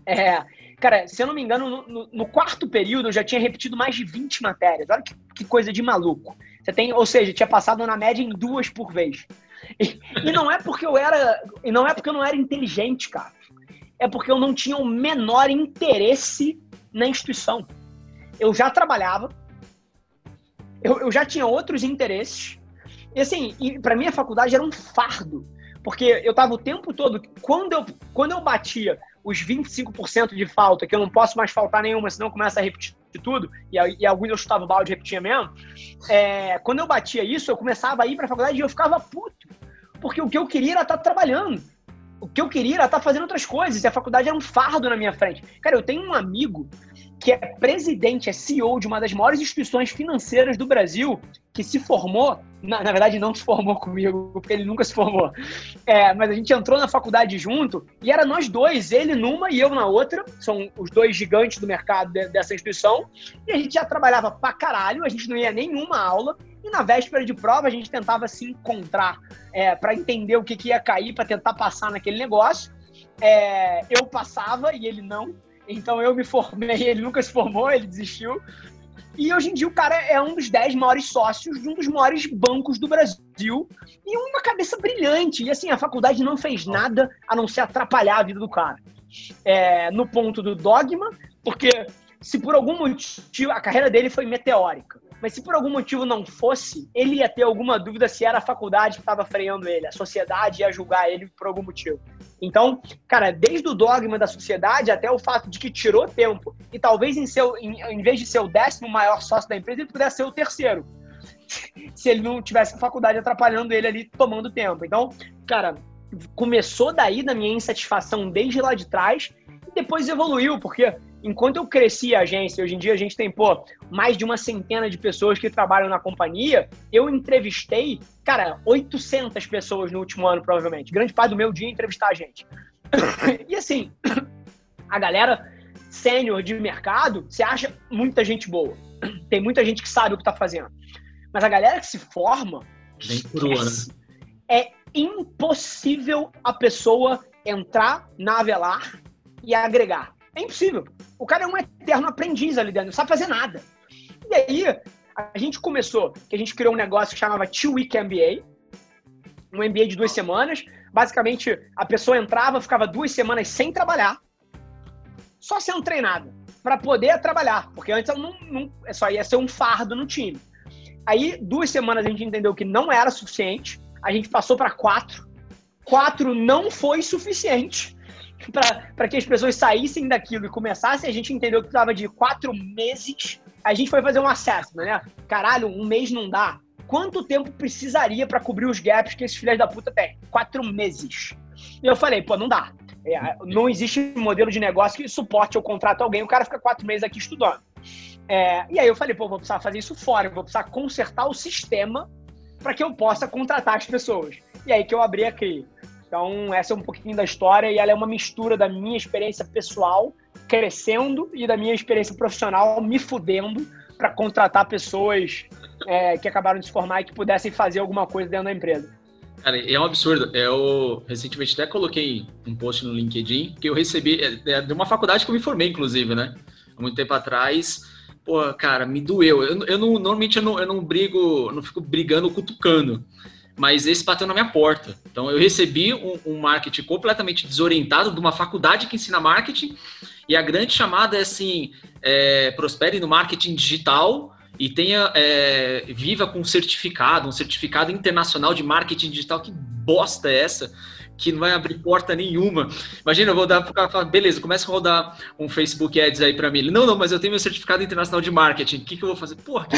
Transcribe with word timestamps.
é, 0.05 0.43
cara, 0.79 1.07
se 1.07 1.21
eu 1.21 1.27
não 1.27 1.33
me 1.33 1.41
engano, 1.41 1.69
no, 1.69 1.87
no, 1.87 2.09
no, 2.11 2.25
quarto 2.25 2.67
período 2.67 3.07
eu 3.07 3.11
já 3.11 3.23
tinha 3.23 3.39
repetido 3.39 3.77
mais 3.77 3.95
de 3.95 4.03
20 4.03 4.41
matérias. 4.41 4.89
Olha 4.89 5.01
que, 5.01 5.15
que, 5.35 5.45
coisa 5.45 5.71
de 5.71 5.81
maluco. 5.81 6.35
Você 6.61 6.73
tem, 6.73 6.93
ou 6.93 7.05
seja, 7.05 7.33
tinha 7.33 7.47
passado 7.47 7.85
na 7.85 7.95
média 7.95 8.23
em 8.23 8.29
duas 8.29 8.69
por 8.69 8.91
vez. 8.91 9.25
E, 9.79 9.99
e, 10.23 10.31
não 10.31 10.51
é 10.51 10.57
porque 10.57 10.85
eu 10.85 10.97
era, 10.97 11.41
e 11.63 11.71
não 11.71 11.87
é 11.87 11.93
porque 11.93 12.09
eu 12.09 12.13
não 12.13 12.23
era 12.23 12.35
inteligente, 12.35 13.09
cara. 13.09 13.31
É 13.99 14.07
porque 14.07 14.31
eu 14.31 14.39
não 14.39 14.53
tinha 14.53 14.75
o 14.75 14.85
menor 14.85 15.49
interesse 15.49 16.59
na 16.91 17.07
instituição. 17.07 17.65
Eu 18.39 18.53
já 18.53 18.69
trabalhava, 18.69 19.29
eu, 20.83 20.99
eu 20.99 21.11
já 21.11 21.23
tinha 21.23 21.45
outros 21.45 21.83
interesses. 21.83 22.59
E 23.15 23.21
assim, 23.21 23.55
e 23.59 23.79
para 23.79 23.95
mim 23.95 24.07
a 24.07 24.11
faculdade 24.11 24.55
era 24.55 24.63
um 24.63 24.71
fardo, 24.71 25.47
porque 25.83 26.21
eu 26.23 26.33
tava 26.33 26.53
o 26.53 26.57
tempo 26.57 26.93
todo, 26.93 27.21
quando 27.41 27.73
eu, 27.73 27.85
quando 28.13 28.31
eu 28.31 28.41
batia 28.41 28.99
os 29.23 29.39
25% 29.39 30.35
de 30.35 30.45
falta, 30.45 30.85
que 30.85 30.95
eu 30.95 30.99
não 30.99 31.09
posso 31.09 31.37
mais 31.37 31.51
faltar 31.51 31.81
nenhuma, 31.81 32.09
senão 32.09 32.29
começa 32.29 32.59
a 32.59 32.63
repetir 32.63 32.95
tudo, 33.21 33.49
e, 33.71 33.77
e 33.99 34.05
alguns 34.05 34.29
eu 34.29 34.37
chutava 34.37 34.63
o 34.63 34.67
balde 34.67 34.91
e 34.91 34.95
repetia 34.95 35.21
mesmo. 35.21 35.53
É, 36.09 36.57
quando 36.59 36.79
eu 36.79 36.87
batia 36.87 37.23
isso, 37.23 37.49
eu 37.49 37.57
começava 37.57 38.03
a 38.03 38.07
ir 38.07 38.15
para 38.15 38.25
a 38.25 38.27
faculdade 38.27 38.57
e 38.57 38.61
eu 38.61 38.69
ficava 38.69 38.99
puto, 38.99 39.47
porque 40.01 40.21
o 40.21 40.29
que 40.29 40.37
eu 40.37 40.47
queria 40.47 40.73
era 40.73 40.81
estar 40.81 40.97
trabalhando. 40.97 41.61
o 42.19 42.27
que 42.27 42.41
eu 42.41 42.49
queria 42.49 42.75
era 42.75 42.85
estar 42.85 42.97
tá 42.97 43.03
fazendo 43.03 43.23
outras 43.23 43.45
coisas, 43.45 43.83
e 43.83 43.87
a 43.87 43.91
faculdade 43.91 44.27
era 44.27 44.37
um 44.37 44.41
fardo 44.41 44.89
na 44.89 44.97
minha 44.97 45.13
frente. 45.13 45.43
Cara, 45.61 45.75
eu 45.75 45.83
tenho 45.83 46.09
um 46.09 46.13
amigo 46.13 46.69
que 47.23 47.31
é 47.31 47.37
presidente, 47.37 48.29
é 48.29 48.33
CEO 48.33 48.79
de 48.81 48.85
uma 48.85 48.99
das 48.99 49.13
maiores 49.13 49.39
instituições 49.39 49.89
financeiras 49.89 50.57
do 50.57 50.65
Brasil, 50.65 51.17
que 51.53 51.63
se 51.63 51.79
formou, 51.79 52.37
na, 52.61 52.83
na 52.83 52.91
verdade 52.91 53.17
não 53.17 53.33
se 53.33 53.41
formou 53.41 53.75
comigo, 53.79 54.31
porque 54.33 54.51
ele 54.51 54.65
nunca 54.65 54.83
se 54.83 54.93
formou, 54.93 55.31
é, 55.87 56.13
mas 56.13 56.29
a 56.29 56.33
gente 56.33 56.51
entrou 56.51 56.77
na 56.77 56.87
faculdade 56.87 57.37
junto 57.37 57.85
e 58.01 58.11
era 58.11 58.25
nós 58.25 58.49
dois, 58.49 58.91
ele 58.91 59.15
numa 59.15 59.49
e 59.49 59.59
eu 59.61 59.69
na 59.69 59.85
outra, 59.85 60.25
são 60.41 60.69
os 60.77 60.89
dois 60.89 61.15
gigantes 61.15 61.59
do 61.59 61.65
mercado 61.65 62.11
de, 62.11 62.27
dessa 62.27 62.53
instituição, 62.53 63.09
e 63.47 63.53
a 63.53 63.57
gente 63.57 63.75
já 63.75 63.85
trabalhava 63.85 64.29
pra 64.29 64.51
caralho, 64.51 65.05
a 65.05 65.09
gente 65.09 65.29
não 65.29 65.37
ia 65.37 65.51
nenhuma 65.51 65.97
aula, 65.97 66.37
e 66.61 66.69
na 66.69 66.83
véspera 66.83 67.23
de 67.23 67.33
prova 67.33 67.67
a 67.67 67.71
gente 67.71 67.89
tentava 67.89 68.27
se 68.27 68.51
encontrar 68.51 69.17
é, 69.53 69.73
para 69.77 69.93
entender 69.93 70.35
o 70.35 70.43
que, 70.43 70.57
que 70.57 70.69
ia 70.69 70.79
cair, 70.79 71.13
para 71.13 71.23
tentar 71.23 71.53
passar 71.53 71.89
naquele 71.89 72.17
negócio. 72.17 72.73
É, 73.21 73.81
eu 73.89 74.05
passava 74.05 74.73
e 74.73 74.87
ele 74.87 75.01
não. 75.01 75.35
Então 75.67 76.01
eu 76.01 76.13
me 76.13 76.23
formei, 76.23 76.83
ele 76.83 77.01
nunca 77.01 77.21
se 77.21 77.31
formou, 77.31 77.71
ele 77.71 77.87
desistiu. 77.87 78.41
E 79.17 79.31
hoje 79.31 79.49
em 79.49 79.53
dia 79.53 79.67
o 79.67 79.73
cara 79.73 79.95
é 79.95 80.19
um 80.19 80.35
dos 80.35 80.49
dez 80.49 80.73
maiores 80.73 81.09
sócios 81.09 81.61
de 81.61 81.69
um 81.69 81.75
dos 81.75 81.87
maiores 81.87 82.25
bancos 82.25 82.79
do 82.79 82.87
Brasil 82.87 83.69
e 84.05 84.17
uma 84.17 84.41
cabeça 84.41 84.75
brilhante. 84.77 85.43
E 85.43 85.51
assim, 85.51 85.69
a 85.69 85.77
faculdade 85.77 86.23
não 86.23 86.35
fez 86.35 86.65
nada 86.65 87.09
a 87.27 87.35
não 87.35 87.47
ser 87.47 87.61
atrapalhar 87.61 88.17
a 88.17 88.23
vida 88.23 88.39
do 88.39 88.49
cara. 88.49 88.77
É, 89.45 89.91
no 89.91 90.07
ponto 90.07 90.41
do 90.41 90.55
dogma, 90.55 91.11
porque 91.43 91.69
se 92.19 92.39
por 92.39 92.55
algum 92.55 92.77
motivo 92.77 93.51
a 93.51 93.61
carreira 93.61 93.89
dele 93.89 94.09
foi 94.09 94.25
meteórica, 94.25 94.99
mas 95.23 95.31
se 95.31 95.41
por 95.41 95.55
algum 95.55 95.69
motivo 95.69 96.05
não 96.05 96.25
fosse, 96.25 96.89
ele 96.93 97.15
ia 97.15 97.29
ter 97.29 97.43
alguma 97.43 97.79
dúvida 97.79 98.09
se 98.09 98.25
era 98.25 98.39
a 98.39 98.41
faculdade 98.41 98.95
que 98.95 99.03
estava 99.03 99.23
freando 99.23 99.69
ele, 99.69 99.87
a 99.87 99.91
sociedade 99.93 100.63
ia 100.63 100.69
julgar 100.69 101.09
ele 101.09 101.27
por 101.37 101.47
algum 101.47 101.63
motivo. 101.63 101.97
Então, 102.41 102.81
cara, 103.07 103.31
desde 103.31 103.69
o 103.69 103.73
dogma 103.73 104.19
da 104.19 104.27
sociedade 104.27 104.91
até 104.91 105.09
o 105.09 105.17
fato 105.17 105.49
de 105.49 105.59
que 105.59 105.71
tirou 105.71 106.09
tempo 106.09 106.53
e 106.73 106.77
talvez 106.77 107.15
em, 107.15 107.25
seu, 107.25 107.55
em, 107.55 107.81
em 107.81 108.03
vez 108.03 108.19
de 108.19 108.25
ser 108.25 108.39
o 108.39 108.49
décimo 108.49 108.89
maior 108.89 109.21
sócio 109.21 109.47
da 109.47 109.55
empresa, 109.55 109.83
ele 109.83 109.89
pudesse 109.89 110.17
ser 110.17 110.23
o 110.23 110.31
terceiro. 110.31 110.85
Se 111.95 112.09
ele 112.09 112.21
não 112.21 112.41
tivesse 112.41 112.75
a 112.75 112.77
faculdade 112.77 113.17
atrapalhando 113.17 113.73
ele 113.73 113.87
ali, 113.87 114.03
tomando 114.03 114.51
tempo. 114.51 114.83
Então, 114.83 115.09
cara, 115.47 115.75
começou 116.35 116.93
daí 116.93 117.23
da 117.23 117.33
minha 117.33 117.55
insatisfação 117.55 118.29
desde 118.29 118.59
lá 118.61 118.73
de 118.73 118.89
trás 118.89 119.31
e 119.65 119.71
depois 119.73 120.09
evoluiu, 120.09 120.59
porque 120.59 120.93
enquanto 121.23 121.55
eu 121.55 121.65
cresci 121.65 122.13
a 122.13 122.19
agência, 122.19 122.63
hoje 122.63 122.75
em 122.75 122.77
dia 122.77 122.93
a 122.93 122.97
gente 122.97 123.15
tem, 123.15 123.31
pô, 123.31 123.65
mais 123.89 124.17
de 124.17 124.25
uma 124.25 124.35
centena 124.35 124.89
de 124.89 124.97
pessoas 124.97 125.39
que 125.39 125.49
trabalham 125.49 125.89
na 125.89 125.97
companhia, 125.97 126.69
eu 126.91 127.09
entrevistei, 127.09 127.99
cara, 128.23 128.59
800 128.65 129.47
pessoas 129.47 129.91
no 129.91 129.99
último 129.99 130.27
ano, 130.27 130.43
provavelmente. 130.43 130.91
Grande 130.91 131.13
parte 131.13 131.31
do 131.31 131.37
meu 131.37 131.53
dia 131.53 131.67
é 131.67 131.71
entrevistar 131.71 132.09
a 132.09 132.13
gente. 132.13 132.45
e 133.47 133.55
assim, 133.55 133.91
a 134.89 134.99
galera 134.99 135.51
sênior 135.89 136.43
de 136.43 136.53
mercado, 136.55 137.25
você 137.29 137.41
acha 137.41 137.73
muita 137.89 138.25
gente 138.25 138.49
boa. 138.49 138.75
Tem 139.29 139.41
muita 139.41 139.63
gente 139.63 139.81
que 139.81 139.89
sabe 139.89 140.15
o 140.15 140.17
que 140.17 140.23
tá 140.23 140.33
fazendo. 140.33 140.69
Mas 141.33 141.43
a 141.43 141.49
galera 141.49 141.79
que 141.79 141.87
se 141.87 141.97
forma, 141.97 142.61
crua, 143.31 143.63
né? 143.63 143.71
é 144.49 144.71
impossível 144.93 146.31
a 146.43 146.53
pessoa 146.53 147.23
entrar 147.45 148.09
na 148.17 148.39
Avelar 148.39 149.01
e 149.41 149.55
agregar. 149.55 150.13
É 150.35 150.41
impossível. 150.41 150.85
O 151.19 151.25
cara 151.25 151.43
é 151.43 151.47
um 151.47 151.57
eterno 151.57 152.07
aprendiz 152.07 152.57
ali 152.57 152.71
dentro, 152.71 152.87
não 152.87 152.93
sabe 152.93 153.09
fazer 153.09 153.27
nada. 153.27 153.61
E 154.29 154.35
aí, 154.35 154.65
a 155.15 155.37
gente 155.37 155.59
começou, 155.59 156.11
que 156.11 156.35
a 156.35 156.39
gente 156.39 156.55
criou 156.55 156.73
um 156.73 156.77
negócio 156.77 157.13
que 157.13 157.19
chamava 157.19 157.45
Two 157.45 157.73
Week 157.73 157.95
MBA, 157.95 158.43
um 159.53 159.63
MBA 159.63 159.87
de 159.87 159.95
duas 159.95 160.11
semanas. 160.11 160.63
Basicamente, 160.91 161.59
a 161.75 161.85
pessoa 161.85 162.17
entrava, 162.17 162.61
ficava 162.61 162.87
duas 162.87 163.11
semanas 163.11 163.47
sem 163.47 163.71
trabalhar, 163.71 164.19
só 165.39 165.59
sendo 165.59 165.83
treinada, 165.83 166.33
para 166.63 166.77
poder 166.77 167.19
trabalhar, 167.19 167.71
porque 167.75 167.91
antes 167.91 168.09
ela 168.09 168.19
não, 168.19 168.39
não, 168.41 168.71
só 168.91 169.09
ia 169.09 169.23
ser 169.23 169.35
um 169.35 169.47
fardo 169.47 169.95
no 169.95 170.07
time. 170.07 170.39
Aí, 171.05 171.37
duas 171.41 171.69
semanas 171.69 172.05
a 172.05 172.09
gente 172.09 172.23
entendeu 172.23 172.55
que 172.55 172.65
não 172.65 172.91
era 172.91 173.11
suficiente, 173.11 173.79
a 174.01 174.11
gente 174.11 174.29
passou 174.29 174.55
para 174.55 174.71
quatro. 174.71 175.27
Quatro 175.83 176.33
não 176.33 176.71
foi 176.71 177.01
suficiente 177.01 177.95
para 178.95 179.07
que 179.07 179.17
as 179.17 179.25
pessoas 179.25 179.55
saíssem 179.55 180.07
daquilo 180.07 180.45
e 180.45 180.49
começassem, 180.49 181.09
a 181.09 181.13
gente 181.13 181.33
entendeu 181.33 181.61
que 181.61 181.67
precisava 181.67 181.93
de 181.93 182.07
quatro 182.07 182.53
meses. 182.53 183.41
A 183.63 183.73
gente 183.73 183.89
foi 183.89 184.01
fazer 184.01 184.19
um 184.19 184.27
assessment, 184.27 184.85
né? 184.85 185.01
Caralho, 185.27 185.67
um 185.67 185.85
mês 185.85 186.11
não 186.11 186.29
dá. 186.29 186.59
Quanto 186.87 187.23
tempo 187.23 187.51
precisaria 187.51 188.27
para 188.27 188.39
cobrir 188.39 188.65
os 188.65 188.79
gaps 188.79 189.15
que 189.15 189.23
esses 189.23 189.37
filhos 189.37 189.57
da 189.57 189.67
puta 189.67 189.91
têm? 189.91 190.17
Quatro 190.29 190.63
meses. 190.63 191.33
E 191.81 191.87
eu 191.87 191.95
falei, 191.95 192.21
pô, 192.21 192.37
não 192.37 192.47
dá. 192.47 192.73
É, 193.05 193.35
não 193.45 193.69
existe 193.69 194.13
modelo 194.15 194.49
de 194.49 194.59
negócio 194.59 195.01
que 195.01 195.09
suporte 195.09 195.55
eu 195.55 195.61
contrato 195.61 196.01
alguém, 196.01 196.23
o 196.23 196.27
cara 196.27 196.45
fica 196.45 196.59
quatro 196.59 196.85
meses 196.85 197.03
aqui 197.03 197.19
estudando. 197.19 197.61
É, 198.29 198.65
e 198.69 198.79
aí 198.79 198.87
eu 198.87 198.95
falei, 198.95 199.13
pô, 199.13 199.27
vou 199.27 199.37
precisar 199.37 199.59
fazer 199.59 199.79
isso 199.79 199.93
fora, 199.93 200.29
vou 200.29 200.43
precisar 200.43 200.63
consertar 200.65 201.25
o 201.27 201.33
sistema 201.33 202.09
para 202.61 202.73
que 202.73 202.83
eu 202.83 202.93
possa 202.93 203.27
contratar 203.27 203.75
as 203.75 203.85
pessoas. 203.85 204.37
E 204.65 204.71
aí 204.71 204.85
que 204.85 204.95
eu 204.95 205.01
abri 205.01 205.25
a 205.25 205.31
CRI. 205.31 205.67
Então, 206.13 206.53
essa 206.53 206.75
é 206.75 206.77
um 206.77 206.81
pouquinho 206.81 207.15
da 207.15 207.23
história 207.23 207.71
e 207.71 207.79
ela 207.79 207.91
é 207.91 207.95
uma 207.95 208.05
mistura 208.05 208.55
da 208.55 208.69
minha 208.69 208.95
experiência 208.95 209.43
pessoal 209.43 210.15
crescendo 210.47 211.27
e 211.33 211.47
da 211.47 211.57
minha 211.57 211.73
experiência 211.73 212.13
profissional 212.13 212.79
me 212.83 212.99
fudendo 212.99 213.65
para 213.97 214.11
contratar 214.11 214.67
pessoas 214.67 215.45
é, 215.87 216.15
que 216.19 216.27
acabaram 216.27 216.59
de 216.59 216.67
se 216.67 216.71
formar 216.71 217.01
e 217.01 217.05
que 217.05 217.13
pudessem 217.15 217.49
fazer 217.49 217.79
alguma 217.79 218.05
coisa 218.05 218.29
dentro 218.29 218.45
da 218.45 218.51
empresa. 218.51 218.95
Cara, 219.41 219.57
é 219.57 219.79
um 219.79 219.85
absurdo. 219.85 220.29
Eu 220.37 221.03
recentemente 221.07 221.59
até 221.59 221.65
coloquei 221.65 222.27
um 222.45 222.53
post 222.53 222.85
no 222.85 222.93
LinkedIn 222.93 223.55
que 223.59 223.67
eu 223.67 223.73
recebi 223.73 224.21
é, 224.21 224.51
é 224.51 224.61
de 224.61 224.71
uma 224.71 224.85
faculdade 224.85 225.25
que 225.25 225.31
eu 225.31 225.33
me 225.33 225.41
formei, 225.41 225.69
inclusive, 225.69 226.13
né? 226.13 226.35
Há 226.77 226.79
muito 226.79 226.93
tempo 226.93 227.15
atrás. 227.15 227.91
Pô, 228.23 228.53
cara, 228.53 228.85
me 228.85 229.01
doeu. 229.01 229.41
Eu, 229.41 229.65
eu 229.65 229.77
não, 229.79 229.93
normalmente 229.93 230.37
eu 230.37 230.43
não, 230.43 230.59
eu 230.59 230.67
não 230.67 230.79
brigo, 230.79 231.51
não 231.51 231.63
fico 231.63 231.81
brigando, 231.81 232.29
cutucando 232.29 233.03
mas 233.55 233.85
esse 233.85 234.03
bateu 234.03 234.25
na 234.25 234.33
minha 234.33 234.49
porta. 234.49 234.97
Então 235.09 235.29
eu 235.29 235.37
recebi 235.37 235.93
um, 235.93 236.19
um, 236.25 236.39
marketing 236.39 236.83
completamente 236.83 237.47
desorientado 237.47 238.11
de 238.11 238.19
uma 238.19 238.31
faculdade 238.31 238.87
que 238.87 238.95
ensina 238.95 239.19
marketing, 239.19 239.77
e 240.27 240.35
a 240.35 240.41
grande 240.41 240.73
chamada 240.73 241.17
é 241.17 241.21
assim: 241.21 241.71
é, 242.01 242.51
prospere 242.51 242.99
no 242.99 243.07
marketing 243.07 243.55
digital 243.55 244.35
e 244.59 244.69
tenha 244.69 245.11
é, 245.15 245.85
viva 245.89 246.27
com 246.27 246.39
um 246.39 246.43
certificado, 246.43 247.27
um 247.27 247.31
certificado 247.31 247.91
internacional 247.91 248.53
de 248.53 248.63
marketing 248.63 249.09
digital. 249.09 249.41
Que 249.41 249.51
bosta 249.51 250.29
é 250.29 250.39
essa? 250.39 250.73
Que 251.17 251.31
não 251.31 251.39
vai 251.39 251.51
abrir 251.51 251.79
porta 251.79 252.15
nenhuma. 252.15 252.69
Imagina, 253.01 253.31
eu 253.31 253.35
vou 253.35 253.45
dar 253.45 253.61
para 253.61 253.71
o 253.71 253.73
cara 253.73 253.89
falar, 253.89 254.05
beleza, 254.05 254.41
começa 254.41 254.69
a 254.69 254.71
rodar 254.71 255.17
um 255.37 255.47
Facebook 255.47 255.99
Ads 255.99 256.21
aí 256.21 256.33
para 256.33 256.49
mim. 256.49 256.59
Ele, 256.59 256.71
não, 256.71 256.85
não, 256.85 256.97
mas 256.97 257.11
eu 257.11 257.19
tenho 257.19 257.31
meu 257.31 257.39
certificado 257.39 257.83
internacional 257.83 258.21
de 258.21 258.31
marketing. 258.31 258.77
O 258.77 258.85
que, 258.85 258.97
que 258.97 259.03
eu 259.03 259.07
vou 259.07 259.15
fazer? 259.15 259.35
Porra, 259.35 259.67
que 259.67 259.77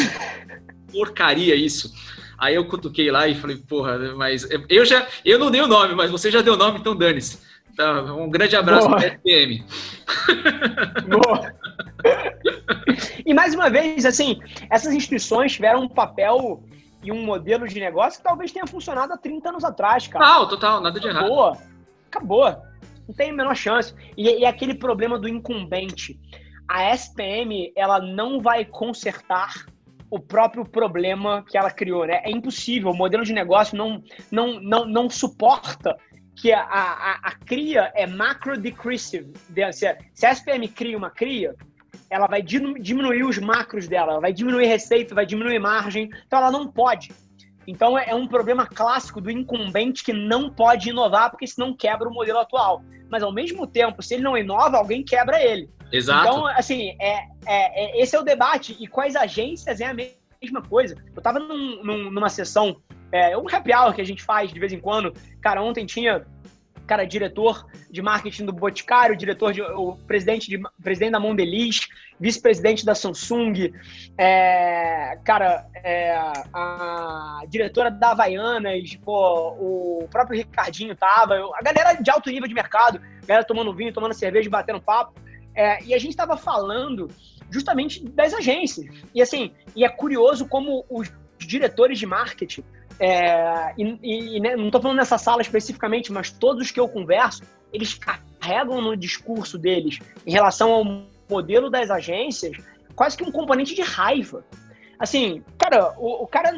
porcaria 0.92 1.56
isso. 1.56 1.94
Aí 2.38 2.56
eu 2.56 2.68
cutuquei 2.68 3.10
lá 3.12 3.28
e 3.28 3.36
falei, 3.36 3.58
porra, 3.58 3.98
mas 4.16 4.48
eu 4.70 4.86
já, 4.86 5.08
eu 5.24 5.40
não 5.40 5.50
dei 5.50 5.62
o 5.62 5.68
nome, 5.68 5.96
mas 5.96 6.12
você 6.12 6.30
já 6.30 6.42
deu 6.42 6.54
o 6.54 6.58
nome, 6.58 6.80
então 6.80 6.96
dane-se. 6.96 7.40
Tá, 7.76 8.02
um 8.14 8.30
grande 8.30 8.56
abraço 8.56 8.88
para 8.90 9.02
a 9.02 9.08
SPM. 9.08 9.66
Boa. 11.10 11.54
e 13.26 13.34
mais 13.34 13.54
uma 13.54 13.70
vez, 13.70 14.06
assim, 14.06 14.40
essas 14.70 14.94
instituições 14.94 15.54
tiveram 15.54 15.82
um 15.82 15.90
papel 15.90 16.64
e 17.04 17.12
um 17.12 17.24
modelo 17.24 17.68
de 17.68 17.80
negócio 17.80 18.20
que 18.20 18.24
talvez 18.24 18.52
tenha 18.52 18.66
funcionado 18.66 19.14
há 19.14 19.18
30 19.18 19.50
anos 19.50 19.64
atrás, 19.64 20.08
cara. 20.08 20.26
Total, 20.26 20.48
total, 20.48 20.82
nada 20.82 21.00
de 21.00 21.08
errado. 21.08 21.26
Acabou, 21.26 21.58
acabou. 22.08 22.58
Não 23.08 23.14
tem 23.16 23.30
a 23.30 23.34
menor 23.34 23.56
chance. 23.56 23.94
E, 24.18 24.40
e 24.40 24.46
aquele 24.46 24.74
problema 24.74 25.20
do 25.20 25.28
incumbente. 25.28 26.20
A 26.68 26.96
SPM, 26.96 27.72
ela 27.76 28.00
não 28.00 28.42
vai 28.42 28.66
consertar 28.66 29.66
o 30.10 30.20
próprio 30.20 30.66
problema 30.66 31.44
que 31.50 31.58
ela 31.58 31.72
criou, 31.72 32.06
né? 32.06 32.22
É 32.24 32.32
impossível, 32.32 32.92
o 32.92 32.96
modelo 32.96 33.24
de 33.24 33.34
negócio 33.34 33.78
não, 33.78 34.02
não, 34.32 34.60
não, 34.60 34.86
não 34.86 35.10
suporta 35.10 35.98
que 36.36 36.52
a, 36.52 36.62
a, 36.62 37.20
a 37.24 37.32
cria 37.32 37.92
é 37.96 38.06
macro 38.06 38.58
decreasive. 38.58 39.34
Se 39.72 39.88
a, 39.88 40.34
SPM 40.34 40.68
cria 40.68 40.98
uma 40.98 41.10
cria, 41.10 41.56
ela 42.10 42.28
vai 42.28 42.42
diminuir 42.42 43.24
os 43.24 43.38
macros 43.40 43.88
dela, 43.88 44.14
ela 44.14 44.22
vai 44.22 44.34
diminuir 44.34 44.68
receita, 44.68 45.16
vai 45.16 45.26
diminuir 45.26 45.60
margem, 45.60 46.10
então 46.26 46.40
ela 46.40 46.52
não 46.52 46.68
pode. 46.68 47.12
Então 47.68 47.98
é, 47.98 48.10
é 48.10 48.16
um 48.16 48.28
problema 48.28 48.66
clássico 48.68 49.20
do 49.20 49.32
incumbente 49.32 50.04
que 50.04 50.14
não 50.14 50.50
pode 50.50 50.90
inovar, 50.90 51.32
porque 51.32 51.48
senão 51.48 51.76
quebra 51.76 52.08
o 52.08 52.14
modelo 52.14 52.40
atual. 52.40 52.84
Mas 53.10 53.24
ao 53.24 53.34
mesmo 53.34 53.66
tempo, 53.66 54.04
se 54.04 54.16
ele 54.16 54.24
não 54.24 54.38
inova, 54.38 54.78
alguém 54.78 55.04
quebra 55.04 55.42
ele. 55.42 55.70
Exato. 55.96 56.28
Então, 56.28 56.48
assim, 56.48 56.96
é, 57.00 57.26
é, 57.46 58.00
é, 58.00 58.02
esse 58.02 58.16
é 58.16 58.20
o 58.20 58.24
debate. 58.24 58.76
E 58.80 58.88
quais 58.88 59.16
agências 59.16 59.80
é 59.80 59.86
a 59.86 59.94
mesma 59.94 60.62
coisa. 60.62 60.96
Eu 61.16 61.22
tava 61.22 61.40
num, 61.40 61.84
num, 61.84 62.12
numa 62.12 62.30
sessão, 62.30 62.78
é, 63.12 63.38
um 63.38 63.48
happy 63.48 63.74
hour 63.74 63.94
que 63.94 64.02
a 64.02 64.06
gente 64.06 64.24
faz 64.24 64.52
de 64.52 64.60
vez 64.60 64.74
em 64.74 64.80
quando. 64.80 65.14
Cara, 65.42 65.62
ontem 65.62 65.86
tinha 65.86 66.26
cara, 66.86 67.06
diretor 67.06 67.66
de 67.90 68.02
marketing 68.02 68.46
do 68.46 68.54
Boticário, 68.54 69.16
diretor 69.16 69.52
de, 69.52 69.62
o 69.62 69.98
presidente, 70.08 70.48
de, 70.48 70.62
presidente 70.82 71.12
da 71.12 71.20
Mondelez, 71.20 71.88
vice-presidente 72.20 72.86
da 72.86 72.96
Samsung, 72.96 73.74
é, 74.18 75.18
cara, 75.24 75.66
é, 75.84 76.16
a 76.54 77.42
diretora 77.48 77.92
da 77.92 78.12
Havaianas, 78.12 78.96
pô, 79.04 79.50
o 79.60 80.08
próprio 80.10 80.38
Ricardinho 80.38 80.96
tava, 80.96 81.36
a 81.56 81.62
galera 81.62 81.94
de 81.94 82.10
alto 82.10 82.30
nível 82.30 82.48
de 82.48 82.54
mercado, 82.54 83.02
galera 83.26 83.46
tomando 83.46 83.74
vinho, 83.74 83.94
tomando 83.94 84.14
cerveja, 84.14 84.50
batendo 84.50 84.82
papo, 84.82 85.20
é, 85.56 85.84
e 85.84 85.94
a 85.94 85.98
gente 85.98 86.12
estava 86.12 86.36
falando 86.36 87.10
justamente 87.50 88.04
das 88.04 88.34
agências. 88.34 88.86
E 89.14 89.22
assim, 89.22 89.52
e 89.76 89.86
é 89.86 89.90
curioso 89.90 90.48
como 90.48 90.86
os 90.90 91.12
diretores 91.40 92.00
de 92.00 92.06
marketing 92.06 92.64
é, 93.00 93.74
e, 93.78 94.38
e 94.38 94.40
né, 94.40 94.56
não 94.56 94.68
estou 94.68 94.82
falando 94.82 94.98
nessa 94.98 95.18
sala 95.18 95.42
especificamente, 95.42 96.12
mas 96.12 96.32
todos 96.32 96.66
os 96.66 96.72
que 96.72 96.80
eu 96.80 96.88
converso, 96.88 97.44
eles 97.74 97.94
carregam 97.94 98.82
no 98.82 98.96
discurso 98.96 99.58
deles 99.58 100.00
em 100.26 100.32
relação 100.32 100.72
ao 100.72 100.86
modelo 101.30 101.70
das 101.70 101.90
agências 101.90 102.58
quase 102.96 103.18
que 103.18 103.24
um 103.24 103.32
componente 103.32 103.76
de 103.76 103.82
raiva. 103.82 104.46
Assim, 105.00 105.44
cara, 105.58 105.94
o, 105.98 106.24
o 106.24 106.28
cara 106.28 106.52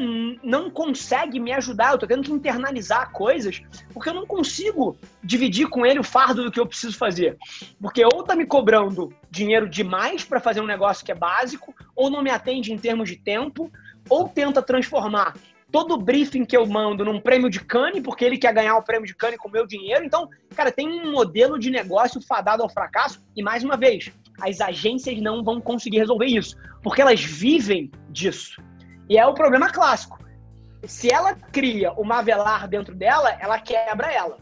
não 0.43 0.69
consegue 0.69 1.39
me 1.39 1.51
ajudar, 1.53 1.91
eu 1.91 1.97
tô 1.97 2.07
tendo 2.07 2.23
que 2.23 2.31
internalizar 2.31 3.11
coisas, 3.11 3.61
porque 3.93 4.09
eu 4.09 4.13
não 4.13 4.25
consigo 4.25 4.97
dividir 5.23 5.67
com 5.67 5.85
ele 5.85 5.99
o 5.99 6.03
fardo 6.03 6.43
do 6.43 6.51
que 6.51 6.59
eu 6.59 6.67
preciso 6.67 6.97
fazer. 6.97 7.37
Porque 7.81 8.03
ou 8.05 8.23
tá 8.23 8.35
me 8.35 8.45
cobrando 8.45 9.13
dinheiro 9.29 9.67
demais 9.67 10.23
para 10.23 10.39
fazer 10.39 10.61
um 10.61 10.67
negócio 10.67 11.05
que 11.05 11.11
é 11.11 11.15
básico, 11.15 11.73
ou 11.95 12.09
não 12.09 12.21
me 12.21 12.29
atende 12.29 12.71
em 12.71 12.77
termos 12.77 13.09
de 13.09 13.17
tempo, 13.17 13.71
ou 14.09 14.27
tenta 14.29 14.61
transformar 14.61 15.33
todo 15.71 15.93
o 15.93 15.97
briefing 15.97 16.45
que 16.45 16.55
eu 16.55 16.65
mando 16.65 17.03
num 17.03 17.19
prêmio 17.19 17.49
de 17.49 17.59
cane, 17.59 18.01
porque 18.01 18.23
ele 18.23 18.37
quer 18.37 18.53
ganhar 18.53 18.77
o 18.77 18.83
prêmio 18.83 19.05
de 19.05 19.15
cane 19.15 19.37
com 19.37 19.49
o 19.49 19.51
meu 19.51 19.67
dinheiro. 19.67 20.05
Então, 20.05 20.29
cara, 20.55 20.71
tem 20.71 20.87
um 20.87 21.11
modelo 21.11 21.59
de 21.59 21.69
negócio 21.69 22.21
fadado 22.21 22.63
ao 22.63 22.69
fracasso. 22.69 23.21
E 23.35 23.43
mais 23.43 23.63
uma 23.63 23.75
vez, 23.75 24.11
as 24.41 24.61
agências 24.61 25.19
não 25.21 25.43
vão 25.43 25.59
conseguir 25.59 25.99
resolver 25.99 26.25
isso, 26.25 26.55
porque 26.83 27.01
elas 27.01 27.23
vivem 27.23 27.91
disso. 28.09 28.61
E 29.09 29.17
é 29.17 29.25
o 29.25 29.33
problema 29.33 29.69
clássico. 29.69 30.19
Se 30.83 31.11
ela 31.11 31.33
cria 31.33 31.91
uma 31.93 32.21
velar 32.21 32.67
dentro 32.67 32.95
dela, 32.95 33.35
ela 33.39 33.59
quebra 33.59 34.11
ela. 34.11 34.37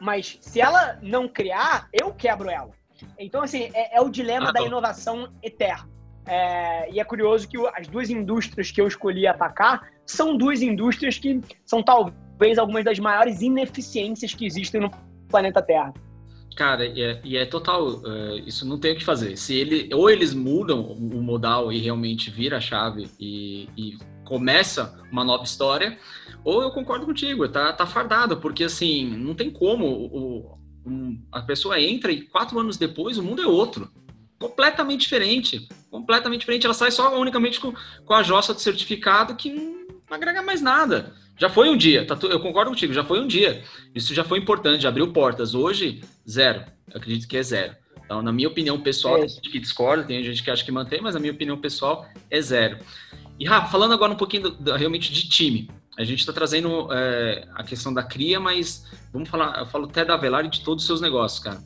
Mas 0.00 0.38
se 0.40 0.60
ela 0.60 0.98
não 1.02 1.28
criar, 1.28 1.88
eu 1.92 2.12
quebro 2.12 2.48
ela. 2.48 2.70
Então, 3.18 3.42
assim, 3.42 3.70
é, 3.74 3.96
é 3.96 4.00
o 4.00 4.08
dilema 4.08 4.50
ah, 4.50 4.52
da 4.52 4.60
inovação 4.60 5.32
eterna. 5.42 5.88
É, 6.26 6.90
e 6.92 7.00
é 7.00 7.04
curioso 7.04 7.48
que 7.48 7.56
as 7.74 7.88
duas 7.88 8.10
indústrias 8.10 8.70
que 8.70 8.80
eu 8.80 8.86
escolhi 8.86 9.26
atacar 9.26 9.88
são 10.04 10.36
duas 10.36 10.60
indústrias 10.60 11.18
que 11.18 11.40
são 11.64 11.82
talvez 11.82 12.58
algumas 12.58 12.84
das 12.84 12.98
maiores 12.98 13.40
ineficiências 13.40 14.34
que 14.34 14.44
existem 14.44 14.80
no 14.80 14.90
planeta 15.28 15.62
Terra. 15.62 15.94
Cara, 16.58 16.84
e 16.84 17.00
é, 17.00 17.20
e 17.22 17.36
é 17.36 17.46
total, 17.46 17.86
uh, 17.86 18.36
isso 18.44 18.66
não 18.66 18.80
tem 18.80 18.92
o 18.92 18.96
que 18.96 19.04
fazer. 19.04 19.36
Se 19.36 19.54
ele, 19.54 19.88
ou 19.94 20.10
eles 20.10 20.34
mudam 20.34 20.80
o 20.80 21.22
modal 21.22 21.72
e 21.72 21.78
realmente 21.78 22.32
vira 22.32 22.56
a 22.56 22.60
chave 22.60 23.08
e, 23.16 23.68
e 23.76 23.96
começa 24.24 25.00
uma 25.12 25.22
nova 25.22 25.44
história, 25.44 25.96
ou 26.42 26.60
eu 26.60 26.72
concordo 26.72 27.06
contigo, 27.06 27.48
tá, 27.48 27.72
tá 27.72 27.86
fardado, 27.86 28.38
porque 28.38 28.64
assim, 28.64 29.08
não 29.08 29.36
tem 29.36 29.52
como 29.52 29.86
o, 29.86 30.58
a 31.30 31.42
pessoa 31.42 31.80
entra 31.80 32.10
e 32.10 32.22
quatro 32.22 32.58
anos 32.58 32.76
depois 32.76 33.18
o 33.18 33.22
mundo 33.22 33.40
é 33.40 33.46
outro 33.46 33.88
completamente 34.36 35.02
diferente. 35.02 35.68
Completamente 35.92 36.40
diferente. 36.40 36.66
Ela 36.66 36.74
sai 36.74 36.90
só 36.90 37.20
unicamente 37.20 37.60
com, 37.60 37.72
com 38.04 38.14
a 38.14 38.22
jossa 38.24 38.52
do 38.52 38.60
certificado 38.60 39.36
que 39.36 39.50
não 39.50 39.86
agrega 40.10 40.42
mais 40.42 40.60
nada. 40.60 41.14
Já 41.38 41.48
foi 41.48 41.68
um 41.68 41.76
dia, 41.76 42.04
tá, 42.04 42.18
eu 42.22 42.40
concordo 42.40 42.70
contigo, 42.70 42.92
já 42.92 43.04
foi 43.04 43.20
um 43.20 43.26
dia. 43.26 43.62
Isso 43.94 44.12
já 44.12 44.24
foi 44.24 44.38
importante, 44.38 44.82
já 44.82 44.88
abriu 44.88 45.12
portas. 45.12 45.54
Hoje, 45.54 46.02
zero. 46.28 46.64
Eu 46.90 46.96
acredito 46.96 47.28
que 47.28 47.36
é 47.36 47.42
zero. 47.42 47.76
Então, 48.04 48.22
na 48.22 48.32
minha 48.32 48.48
opinião 48.48 48.80
pessoal, 48.80 49.18
é. 49.18 49.20
tem 49.20 49.28
gente 49.28 49.50
que 49.50 49.60
discorda, 49.60 50.02
tem 50.02 50.24
gente 50.24 50.42
que 50.42 50.50
acha 50.50 50.64
que 50.64 50.72
mantém, 50.72 51.00
mas 51.00 51.14
a 51.14 51.20
minha 51.20 51.32
opinião 51.32 51.56
pessoal 51.56 52.06
é 52.28 52.40
zero. 52.40 52.78
E, 53.38 53.46
Rafa, 53.46 53.70
falando 53.70 53.92
agora 53.92 54.12
um 54.12 54.16
pouquinho 54.16 54.44
do, 54.44 54.50
do, 54.50 54.74
realmente 54.74 55.12
de 55.12 55.28
time. 55.28 55.70
A 55.96 56.04
gente 56.04 56.20
está 56.20 56.32
trazendo 56.32 56.88
é, 56.92 57.46
a 57.54 57.62
questão 57.62 57.92
da 57.92 58.02
cria, 58.02 58.40
mas 58.40 58.86
vamos 59.12 59.28
falar, 59.28 59.58
eu 59.60 59.66
falo 59.66 59.84
até 59.84 60.04
da 60.04 60.16
Velar 60.16 60.44
e 60.44 60.48
de 60.48 60.62
todos 60.62 60.82
os 60.82 60.86
seus 60.86 61.00
negócios, 61.00 61.40
cara. 61.40 61.62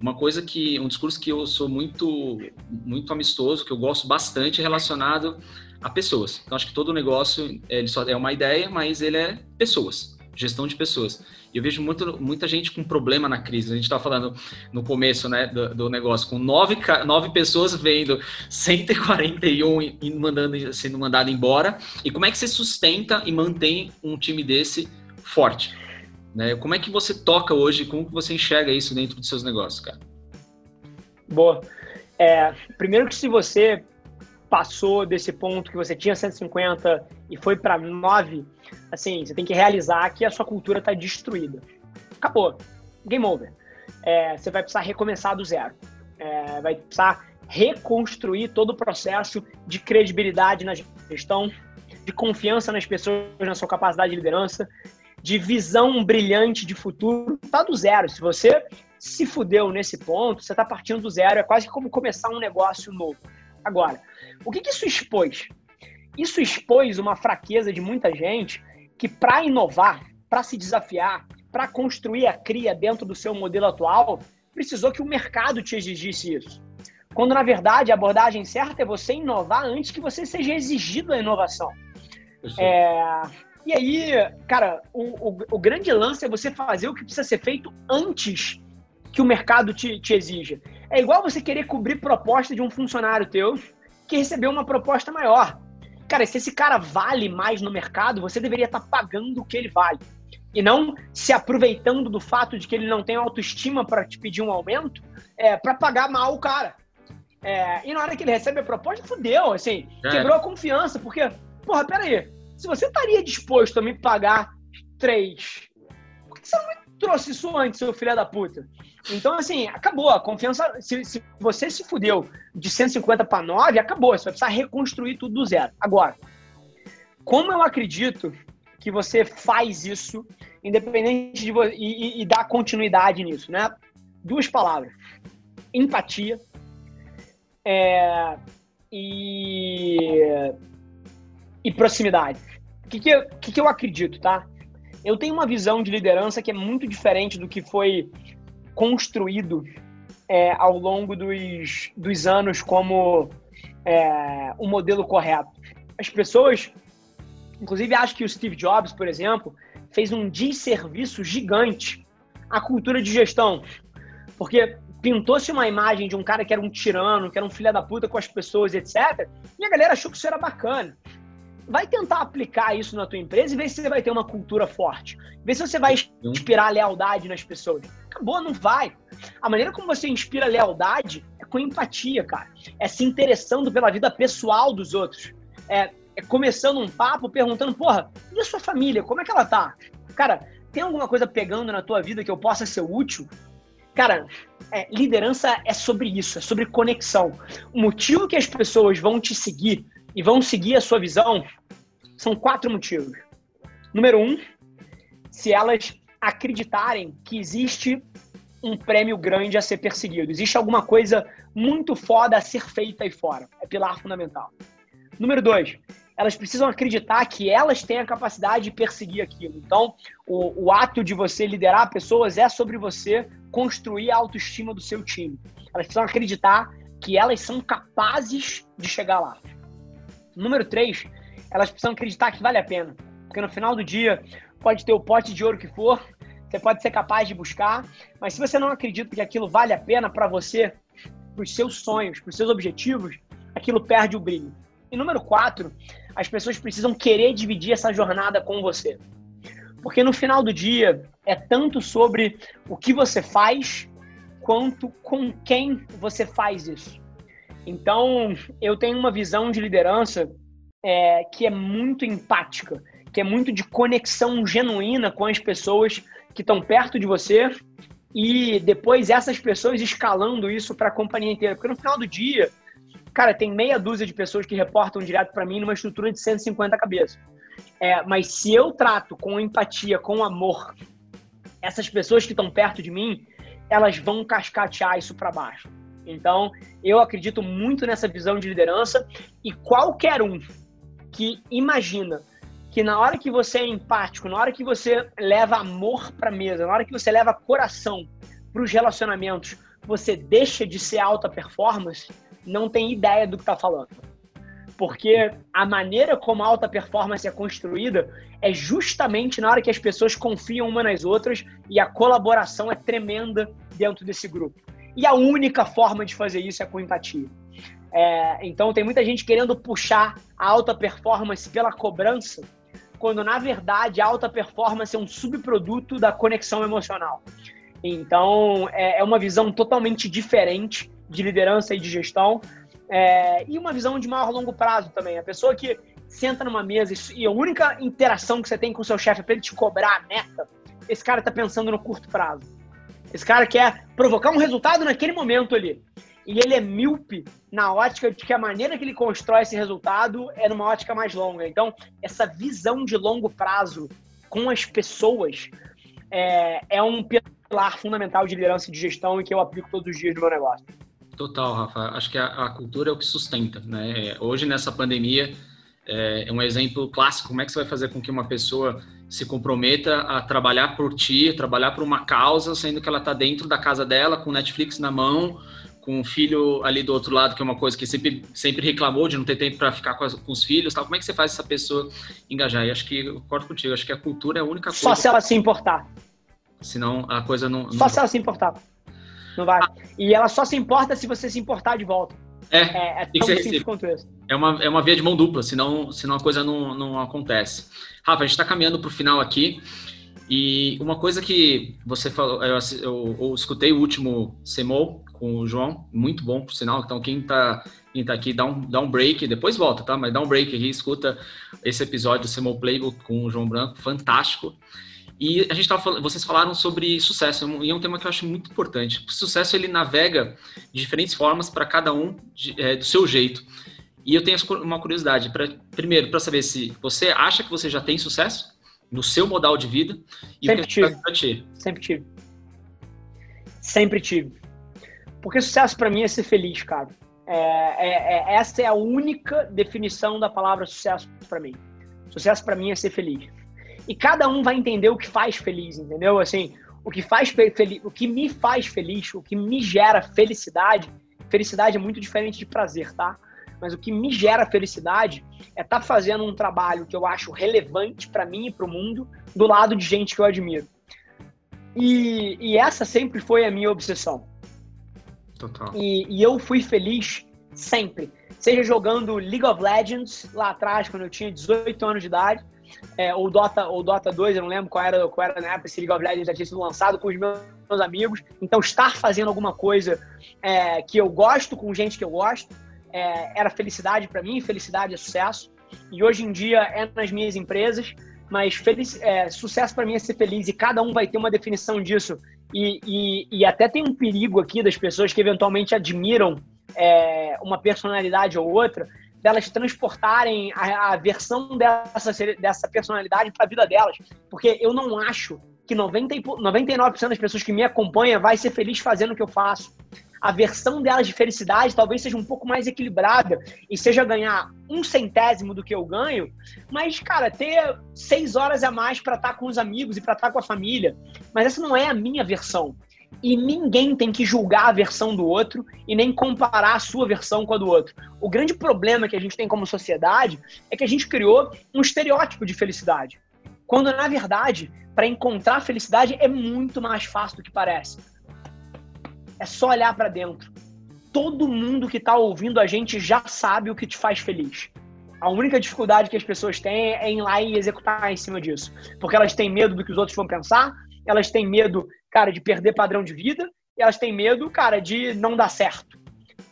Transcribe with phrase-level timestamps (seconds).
[0.00, 4.60] Uma coisa que, um discurso que eu sou muito, muito amistoso, que eu gosto bastante,
[4.60, 5.38] é relacionado
[5.84, 6.40] a pessoas.
[6.44, 10.66] Então, acho que todo negócio, ele só é uma ideia, mas ele é pessoas, gestão
[10.66, 11.22] de pessoas.
[11.52, 13.70] E eu vejo muito, muita gente com problema na crise.
[13.70, 14.34] A gente estava falando
[14.72, 18.18] no começo né, do, do, negócio, com nove, nove pessoas vendo
[18.48, 21.76] 141 e mandando, sendo mandado embora.
[22.02, 24.88] E como é que você sustenta e mantém um time desse
[25.22, 25.74] forte?
[26.34, 26.56] Né?
[26.56, 27.84] Como é que você toca hoje?
[27.84, 30.00] Como que você enxerga isso dentro dos seus negócios, cara?
[31.28, 31.60] Boa.
[32.18, 33.84] É, primeiro que se você
[34.54, 38.46] passou desse ponto que você tinha 150 e foi para 9,
[38.92, 41.60] assim, você tem que realizar que a sua cultura está destruída.
[42.16, 42.56] Acabou.
[43.04, 43.52] Game over.
[44.04, 45.74] É, você vai precisar recomeçar do zero.
[46.20, 50.74] É, vai precisar reconstruir todo o processo de credibilidade na
[51.10, 51.50] gestão,
[52.04, 54.68] de confiança nas pessoas, na sua capacidade de liderança,
[55.20, 58.08] de visão brilhante de futuro, tá do zero.
[58.08, 58.64] Se você
[59.00, 62.92] se fudeu nesse ponto, você está partindo do zero, é quase como começar um negócio
[62.92, 63.18] novo.
[63.64, 64.00] Agora,
[64.44, 65.48] o que, que isso expôs?
[66.16, 68.62] Isso expôs uma fraqueza de muita gente
[68.98, 74.20] que, para inovar, para se desafiar, para construir a cria dentro do seu modelo atual,
[74.52, 76.62] precisou que o mercado te exigisse isso.
[77.14, 81.18] Quando, na verdade, a abordagem certa é você inovar antes que você seja exigido a
[81.18, 81.70] inovação.
[82.58, 83.22] É,
[83.64, 84.12] e aí,
[84.46, 88.60] cara, o, o, o, grande lance é você fazer o que precisa ser feito antes
[89.12, 90.60] que o mercado te, te exija.
[90.90, 93.58] É igual você querer cobrir proposta de um funcionário teu
[94.06, 95.58] que recebeu uma proposta maior.
[96.08, 99.56] Cara, se esse cara vale mais no mercado, você deveria estar tá pagando o que
[99.56, 99.98] ele vale.
[100.54, 104.42] E não se aproveitando do fato de que ele não tem autoestima para te pedir
[104.42, 105.02] um aumento
[105.36, 106.76] é, para pagar mal o cara.
[107.42, 110.10] É, e na hora que ele recebe a proposta, fudeu, assim, é.
[110.10, 111.28] quebrou a confiança, porque,
[111.62, 114.50] porra, peraí, se você estaria disposto a me pagar
[114.98, 115.68] três,
[116.28, 118.66] por que você não me trouxe isso antes, seu filho da puta?
[119.10, 120.10] Então, assim, acabou.
[120.10, 120.80] A confiança.
[120.80, 124.16] Se, se você se fudeu de 150 para 9, acabou.
[124.16, 125.72] Você vai precisar reconstruir tudo do zero.
[125.80, 126.16] Agora,
[127.24, 128.32] como eu acredito
[128.80, 130.26] que você faz isso,
[130.62, 131.74] independente de você.
[131.74, 133.70] E, e, dá continuidade nisso, né?
[134.22, 134.92] Duas palavras:
[135.72, 136.40] empatia.
[137.66, 138.36] É,
[138.92, 139.98] e
[141.64, 142.38] e proximidade.
[142.84, 144.46] O que, que, eu, que, que eu acredito, tá?
[145.02, 148.10] Eu tenho uma visão de liderança que é muito diferente do que foi
[148.74, 149.64] construído
[150.28, 153.30] é, ao longo dos, dos anos como
[153.84, 155.50] é, o modelo correto.
[155.98, 156.72] As pessoas,
[157.60, 159.54] inclusive, acho que o Steve Jobs, por exemplo,
[159.90, 162.04] fez um desserviço gigante
[162.50, 163.62] a cultura de gestão.
[164.36, 167.72] Porque pintou-se uma imagem de um cara que era um tirano, que era um filho
[167.72, 169.28] da puta com as pessoas, etc.
[169.58, 170.96] E a galera achou que isso era bacana.
[171.66, 174.66] Vai tentar aplicar isso na tua empresa e ver se você vai ter uma cultura
[174.66, 175.16] forte.
[175.44, 177.84] Ver se você vai inspirar lealdade nas pessoas.
[178.10, 178.94] Acabou, não vai.
[179.40, 182.50] A maneira como você inspira lealdade é com empatia, cara.
[182.78, 185.32] É se interessando pela vida pessoal dos outros.
[185.68, 189.02] É, é começando um papo perguntando, porra, e a sua família?
[189.02, 189.74] Como é que ela tá?
[190.14, 193.28] Cara, tem alguma coisa pegando na tua vida que eu possa ser útil?
[193.94, 194.26] Cara,
[194.72, 197.32] é, liderança é sobre isso, é sobre conexão.
[197.72, 201.44] O motivo que as pessoas vão te seguir e vão seguir a sua visão
[202.16, 203.18] são quatro motivos.
[203.92, 204.38] Número um,
[205.30, 208.02] se elas acreditarem que existe
[208.62, 213.10] um prêmio grande a ser perseguido, existe alguma coisa muito foda a ser feita aí
[213.10, 213.48] fora.
[213.60, 214.50] É pilar fundamental.
[215.18, 215.76] Número dois,
[216.16, 219.58] elas precisam acreditar que elas têm a capacidade de perseguir aquilo.
[219.58, 219.94] Então,
[220.26, 225.02] o, o ato de você liderar pessoas é sobre você construir a autoestima do seu
[225.02, 225.38] time.
[225.74, 229.36] Elas precisam acreditar que elas são capazes de chegar lá.
[230.36, 231.04] Número três,
[231.50, 232.94] elas precisam acreditar que vale a pena.
[233.26, 234.22] Porque no final do dia,
[234.60, 236.00] pode ter o pote de ouro que for,
[236.48, 237.84] você pode ser capaz de buscar,
[238.20, 240.72] mas se você não acredita que aquilo vale a pena para você,
[241.34, 243.18] para os seus sonhos, para os seus objetivos,
[243.54, 244.54] aquilo perde o brilho.
[244.90, 245.72] E número quatro,
[246.14, 248.98] as pessoas precisam querer dividir essa jornada com você.
[249.82, 253.88] Porque no final do dia, é tanto sobre o que você faz,
[254.40, 257.03] quanto com quem você faz isso.
[257.66, 260.30] Então, eu tenho uma visão de liderança
[260.84, 266.02] é, que é muito empática, que é muito de conexão genuína com as pessoas
[266.34, 267.50] que estão perto de você
[268.14, 271.54] e depois essas pessoas escalando isso para a companhia inteira.
[271.54, 272.50] Porque no final do dia,
[273.14, 276.76] Cara, tem meia dúzia de pessoas que reportam direto para mim numa estrutura de 150
[276.76, 277.16] cabeças.
[277.78, 280.74] É, mas se eu trato com empatia, com amor,
[281.62, 283.24] essas pessoas que estão perto de mim,
[283.70, 285.70] elas vão cascatear isso para baixo.
[286.06, 286.50] Então,
[286.82, 289.06] eu acredito muito nessa visão de liderança
[289.42, 290.40] e qualquer um
[291.10, 292.22] que imagina
[292.70, 296.66] que na hora que você é empático, na hora que você leva amor para mesa,
[296.66, 298.08] na hora que você leva coração
[298.52, 302.10] para os relacionamentos, você deixa de ser alta performance,
[302.44, 303.90] não tem ideia do que está falando.
[304.76, 309.78] Porque a maneira como a alta performance é construída é justamente na hora que as
[309.78, 314.60] pessoas confiam uma nas outras e a colaboração é tremenda dentro desse grupo.
[314.96, 317.28] E a única forma de fazer isso é com empatia.
[317.92, 322.42] É, então tem muita gente querendo puxar a alta performance pela cobrança,
[322.98, 327.22] quando na verdade a alta performance é um subproduto da conexão emocional.
[327.82, 332.40] Então é, é uma visão totalmente diferente de liderança e de gestão.
[332.88, 335.18] É, e uma visão de maior longo prazo também.
[335.18, 335.78] A pessoa que
[336.08, 339.24] senta numa mesa e a única interação que você tem com o seu chefe é
[339.24, 340.48] para ele te cobrar a meta,
[340.88, 342.42] esse cara está pensando no curto prazo.
[343.14, 345.80] Esse cara quer provocar um resultado naquele momento ali.
[346.26, 350.28] E ele é míope na ótica de que a maneira que ele constrói esse resultado
[350.34, 351.46] é numa ótica mais longa.
[351.46, 353.88] Então, essa visão de longo prazo
[354.28, 355.48] com as pessoas
[356.10, 359.94] é, é um pilar fundamental de liderança e de gestão e que eu aplico todos
[359.94, 360.66] os dias no meu negócio.
[361.16, 361.80] Total, Rafa.
[361.96, 364.16] Acho que a, a, cultura é o que sustenta, né?
[364.18, 365.32] Hoje, nessa pandemia,
[365.86, 367.28] é, é, um exemplo clássico.
[367.28, 368.82] Como é que você vai fazer com que uma pessoa
[369.14, 373.46] se comprometa a trabalhar por ti, trabalhar por uma causa, sendo que ela está dentro
[373.46, 375.40] da casa dela, com Netflix na mão,
[375.80, 379.06] com o filho ali do outro lado, que é uma coisa que sempre, sempre reclamou
[379.06, 380.82] de não ter tempo para ficar com, as, com, os filhos, tal.
[380.82, 381.88] Como é que você faz essa pessoa
[382.28, 382.66] engajar?
[382.66, 383.72] E acho que eu concordo contigo.
[383.72, 384.80] Acho que a cultura é a única coisa.
[384.80, 385.86] Só se ela se importar.
[386.60, 387.70] Senão a coisa não.
[387.70, 387.88] Só não...
[387.88, 388.54] se ela se importar.
[389.38, 389.60] Não vai.
[389.96, 392.16] E ela só se importa se você se importar de volta.
[392.50, 394.06] É, é, é tão simples quanto isso.
[394.28, 397.66] É uma, é uma via de mão dupla, senão, senão a coisa não, não acontece.
[398.02, 399.62] Rafa, a gente está caminhando para o final aqui.
[400.28, 405.46] E uma coisa que você falou, eu, eu, eu escutei o último CMO com o
[405.46, 406.82] João, muito bom, por sinal.
[406.84, 409.96] Então, quem está quem tá aqui, dá um, dá um break, depois volta, tá?
[409.96, 411.16] Mas dá um break aqui, escuta
[411.64, 414.52] esse episódio do CMO Playbook com o João Branco, fantástico.
[415.18, 418.08] E a gente tava falando, vocês falaram sobre sucesso, e é um tema que eu
[418.08, 419.04] acho muito importante.
[419.06, 420.36] O sucesso ele navega
[420.72, 423.44] de diferentes formas para cada um de, é, do seu jeito.
[424.04, 427.80] E eu tenho uma curiosidade, pra, primeiro, para saber se você acha que você já
[427.80, 428.52] tem sucesso
[428.90, 429.98] no seu modal de vida
[430.42, 430.96] e Sempre o que tive.
[430.96, 431.46] Pra ti.
[431.54, 432.06] Sempre tive.
[433.60, 434.32] Sempre tive.
[435.22, 436.88] Porque sucesso para mim é ser feliz, cara.
[437.26, 441.54] É, é, é, essa é a única definição da palavra sucesso para mim.
[442.10, 443.26] Sucesso para mim é ser feliz
[443.86, 446.18] e cada um vai entender o que faz feliz, entendeu?
[446.18, 446.54] Assim,
[446.84, 450.90] o que faz feliz, o que me faz feliz, o que me gera felicidade.
[451.28, 453.16] Felicidade é muito diferente de prazer, tá?
[453.60, 455.24] Mas o que me gera felicidade
[455.56, 458.68] é estar tá fazendo um trabalho que eu acho relevante para mim e para o
[458.68, 460.66] mundo do lado de gente que eu admiro.
[461.74, 464.26] E, e essa sempre foi a minha obsessão.
[465.38, 465.72] Total.
[465.74, 468.12] E, e eu fui feliz sempre.
[468.38, 472.44] Seja jogando League of Legends lá atrás, quando eu tinha 18 anos de idade,
[472.96, 475.68] é, ou, Dota, ou Dota 2, eu não lembro qual era, qual era na época,
[475.68, 477.38] se League of Legends já tinha sido lançado com os meus,
[477.80, 478.22] amigos.
[478.40, 479.98] Então, estar fazendo alguma coisa
[480.40, 482.54] é, que eu gosto, com gente que eu gosto,
[482.92, 485.52] é, era felicidade para mim, felicidade é sucesso.
[485.90, 487.94] E hoje em dia é nas minhas empresas,
[488.30, 491.30] mas feliz, é, sucesso para mim é ser feliz e cada um vai ter uma
[491.30, 492.16] definição disso.
[492.52, 496.40] E, e, e até tem um perigo aqui das pessoas que eventualmente admiram
[496.76, 498.88] é, uma personalidade ou outra,
[499.24, 503.96] delas transportarem a, a versão dessa, dessa personalidade para a vida delas.
[504.28, 508.80] Porque eu não acho que 90, 99% das pessoas que me acompanham vai ser feliz
[508.80, 509.74] fazendo o que eu faço.
[510.20, 513.38] A versão delas de felicidade talvez seja um pouco mais equilibrada
[513.70, 516.30] e seja ganhar um centésimo do que eu ganho,
[516.70, 520.12] mas, cara, ter seis horas a mais para estar tá com os amigos e para
[520.12, 520.96] estar tá com a família.
[521.34, 522.76] Mas essa não é a minha versão.
[523.24, 527.46] E ninguém tem que julgar a versão do outro e nem comparar a sua versão
[527.46, 527.94] com a do outro.
[528.20, 530.38] O grande problema que a gente tem como sociedade
[530.70, 533.18] é que a gente criou um estereótipo de felicidade.
[533.66, 537.96] Quando, na verdade, para encontrar felicidade é muito mais fácil do que parece.
[539.40, 540.52] É só olhar para dentro.
[541.10, 544.68] Todo mundo que está ouvindo a gente já sabe o que te faz feliz.
[545.18, 548.70] A única dificuldade que as pessoas têm é ir lá e executar em cima disso.
[549.00, 550.74] Porque elas têm medo do que os outros vão pensar,
[551.06, 555.14] elas têm medo, cara, de perder padrão de vida, e elas têm medo, cara, de
[555.14, 555.98] não dar certo.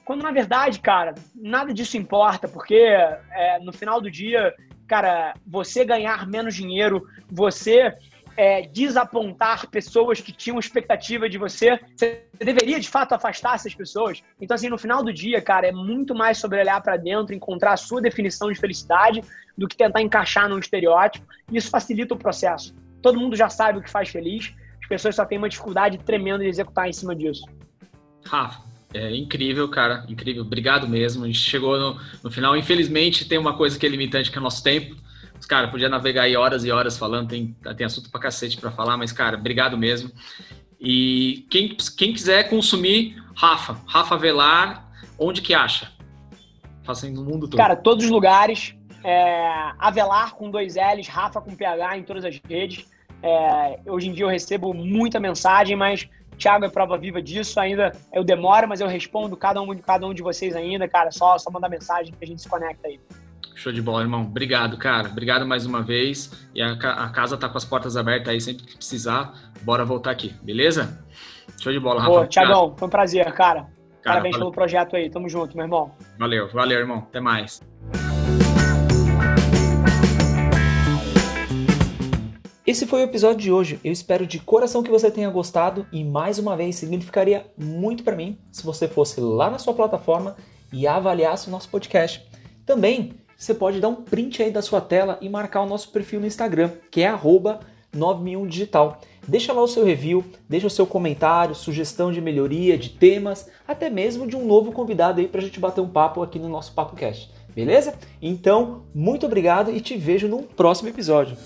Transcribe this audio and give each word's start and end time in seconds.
Quando 0.04 0.24
na 0.24 0.32
verdade, 0.32 0.80
cara, 0.80 1.14
nada 1.32 1.72
disso 1.72 1.96
importa, 1.96 2.48
porque 2.48 2.74
é, 2.74 3.60
no 3.60 3.72
final 3.72 4.00
do 4.00 4.10
dia, 4.10 4.52
cara, 4.88 5.34
você 5.46 5.84
ganhar 5.84 6.26
menos 6.26 6.56
dinheiro, 6.56 7.06
você 7.30 7.94
é, 8.36 8.62
desapontar 8.62 9.68
pessoas 9.70 10.20
que 10.20 10.32
tinham 10.32 10.58
expectativa 10.58 11.28
de 11.28 11.38
você, 11.38 11.78
você 11.94 12.24
deveria 12.40 12.80
de 12.80 12.88
fato 12.88 13.12
afastar 13.12 13.54
essas 13.54 13.72
pessoas. 13.72 14.20
Então, 14.40 14.56
assim, 14.56 14.68
no 14.68 14.76
final 14.76 15.04
do 15.04 15.12
dia, 15.12 15.40
cara, 15.40 15.68
é 15.68 15.72
muito 15.72 16.12
mais 16.12 16.38
sobre 16.38 16.58
olhar 16.58 16.82
para 16.82 16.96
dentro, 16.96 17.36
encontrar 17.36 17.74
a 17.74 17.76
sua 17.76 18.02
definição 18.02 18.50
de 18.50 18.58
felicidade, 18.58 19.22
do 19.56 19.68
que 19.68 19.76
tentar 19.76 20.02
encaixar 20.02 20.48
num 20.48 20.58
estereótipo. 20.58 21.24
Isso 21.52 21.70
facilita 21.70 22.14
o 22.14 22.18
processo. 22.18 22.74
Todo 23.00 23.20
mundo 23.20 23.36
já 23.36 23.48
sabe 23.48 23.78
o 23.78 23.82
que 23.82 23.90
faz 23.90 24.08
feliz, 24.08 24.52
as 24.83 24.89
pessoas 24.89 25.16
só 25.16 25.24
têm 25.24 25.39
uma 25.39 25.49
dificuldade 25.49 25.99
tremenda 25.99 26.45
de 26.45 26.51
executar 26.51 26.89
em 26.89 26.93
cima 26.93 27.14
disso. 27.14 27.45
Rafa, 28.24 28.62
é 28.95 29.14
incrível, 29.16 29.68
cara, 29.68 30.05
incrível. 30.09 30.43
Obrigado 30.43 30.87
mesmo. 30.89 31.24
A 31.24 31.26
gente 31.26 31.39
chegou 31.39 31.78
no, 31.78 32.01
no 32.22 32.30
final. 32.30 32.57
Infelizmente, 32.57 33.26
tem 33.26 33.39
uma 33.39 33.57
coisa 33.57 33.78
que 33.78 33.87
é 33.87 33.89
limitante, 33.89 34.30
que 34.30 34.37
é 34.37 34.41
o 34.41 34.45
nosso 34.45 34.62
tempo. 34.62 34.97
Cara, 35.49 35.68
podia 35.68 35.89
navegar 35.89 36.22
aí 36.22 36.37
horas 36.37 36.64
e 36.64 36.70
horas 36.70 36.97
falando, 36.97 37.28
tem, 37.28 37.57
tem 37.76 37.85
assunto 37.85 38.11
pra 38.11 38.20
cacete 38.20 38.57
pra 38.59 38.70
falar, 38.70 38.97
mas, 38.97 39.11
cara, 39.11 39.37
obrigado 39.37 39.76
mesmo. 39.76 40.11
E 40.80 41.47
quem, 41.51 41.76
quem 41.97 42.12
quiser 42.12 42.49
consumir 42.49 43.20
Rafa, 43.35 43.80
Rafa 43.87 44.16
Velar, 44.16 44.89
onde 45.18 45.43
que 45.43 45.55
acha? 45.55 45.91
Fazendo 46.85 47.22
no 47.22 47.30
mundo 47.30 47.49
todo. 47.49 47.57
Cara, 47.57 47.76
todos 47.76 48.05
os 48.05 48.11
lugares. 48.11 48.74
É, 49.05 49.72
Avelar 49.80 50.35
com 50.35 50.49
dois 50.49 50.76
L's, 50.76 51.09
Rafa 51.09 51.41
com 51.41 51.57
PH 51.57 51.99
em 51.99 52.03
todas 52.05 52.24
as 52.24 52.41
redes. 52.49 52.87
É, 53.22 53.78
hoje 53.86 54.08
em 54.08 54.12
dia 54.12 54.24
eu 54.24 54.28
recebo 54.28 54.74
muita 54.74 55.20
mensagem, 55.20 55.76
mas 55.76 56.08
Thiago 56.36 56.64
é 56.64 56.68
prova 56.68 56.98
viva 56.98 57.22
disso. 57.22 57.58
Ainda 57.60 57.92
eu 58.12 58.24
demoro, 58.24 58.68
mas 58.68 58.80
eu 58.80 58.88
respondo 58.88 59.36
cada 59.36 59.60
um 59.62 59.74
de 59.74 59.82
cada 59.82 60.06
um 60.06 60.12
de 60.12 60.22
vocês 60.22 60.56
ainda, 60.56 60.88
cara. 60.88 61.10
Só, 61.10 61.38
só 61.38 61.50
mandar 61.50 61.68
mensagem 61.68 62.12
que 62.12 62.24
a 62.24 62.26
gente 62.26 62.42
se 62.42 62.48
conecta 62.48 62.88
aí. 62.88 63.00
Show 63.54 63.72
de 63.72 63.82
bola, 63.82 64.02
irmão. 64.02 64.22
Obrigado, 64.22 64.76
cara. 64.76 65.08
Obrigado 65.08 65.46
mais 65.46 65.66
uma 65.66 65.82
vez. 65.82 66.48
E 66.54 66.60
a, 66.60 66.72
a 66.72 67.10
casa 67.10 67.36
tá 67.36 67.48
com 67.48 67.58
as 67.58 67.64
portas 67.64 67.96
abertas 67.96 68.28
aí, 68.28 68.40
sempre 68.40 68.64
que 68.64 68.76
precisar, 68.76 69.34
bora 69.62 69.84
voltar 69.84 70.10
aqui, 70.10 70.34
beleza? 70.42 71.04
Show 71.60 71.72
de 71.72 71.78
bola, 71.78 72.00
Rafa. 72.00 72.12
Pô, 72.12 72.26
Tiagão, 72.26 72.74
foi 72.76 72.88
um 72.88 72.90
prazer, 72.90 73.24
cara. 73.26 73.34
cara 73.60 73.68
Parabéns 74.02 74.32
valeu. 74.32 74.46
pelo 74.46 74.52
projeto 74.52 74.96
aí. 74.96 75.08
Tamo 75.08 75.28
junto, 75.28 75.56
meu 75.56 75.64
irmão. 75.64 75.94
Valeu, 76.18 76.48
valeu, 76.48 76.78
irmão. 76.78 76.98
Até 76.98 77.20
mais. 77.20 77.62
Esse 82.64 82.86
foi 82.86 83.00
o 83.00 83.04
episódio 83.04 83.38
de 83.38 83.50
hoje. 83.50 83.80
Eu 83.82 83.90
espero 83.90 84.24
de 84.24 84.38
coração 84.38 84.84
que 84.84 84.90
você 84.90 85.10
tenha 85.10 85.28
gostado 85.28 85.84
e 85.90 86.04
mais 86.04 86.38
uma 86.38 86.56
vez 86.56 86.76
significaria 86.76 87.44
muito 87.58 88.04
para 88.04 88.14
mim 88.14 88.38
se 88.52 88.64
você 88.64 88.86
fosse 88.86 89.20
lá 89.20 89.50
na 89.50 89.58
sua 89.58 89.74
plataforma 89.74 90.36
e 90.72 90.86
avaliasse 90.86 91.48
o 91.48 91.50
nosso 91.50 91.68
podcast. 91.68 92.24
Também 92.64 93.14
você 93.36 93.52
pode 93.52 93.80
dar 93.80 93.88
um 93.88 93.96
print 93.96 94.40
aí 94.44 94.52
da 94.52 94.62
sua 94.62 94.80
tela 94.80 95.18
e 95.20 95.28
marcar 95.28 95.62
o 95.62 95.66
nosso 95.66 95.90
perfil 95.90 96.20
no 96.20 96.26
Instagram, 96.26 96.70
que 96.88 97.02
é 97.02 97.12
961digital. 97.12 99.00
Deixa 99.26 99.52
lá 99.52 99.60
o 99.60 99.66
seu 99.66 99.84
review, 99.84 100.24
deixa 100.48 100.68
o 100.68 100.70
seu 100.70 100.86
comentário, 100.86 101.56
sugestão 101.56 102.12
de 102.12 102.20
melhoria, 102.20 102.78
de 102.78 102.90
temas, 102.90 103.50
até 103.66 103.90
mesmo 103.90 104.24
de 104.24 104.36
um 104.36 104.46
novo 104.46 104.70
convidado 104.70 105.20
aí 105.20 105.26
para 105.26 105.40
a 105.40 105.44
gente 105.44 105.58
bater 105.58 105.80
um 105.80 105.88
papo 105.88 106.22
aqui 106.22 106.38
no 106.38 106.48
nosso 106.48 106.72
PapoCast. 106.74 107.28
Beleza? 107.52 107.94
Então, 108.20 108.84
muito 108.94 109.26
obrigado 109.26 109.72
e 109.72 109.80
te 109.80 109.96
vejo 109.96 110.28
no 110.28 110.44
próximo 110.44 110.88
episódio. 110.88 111.36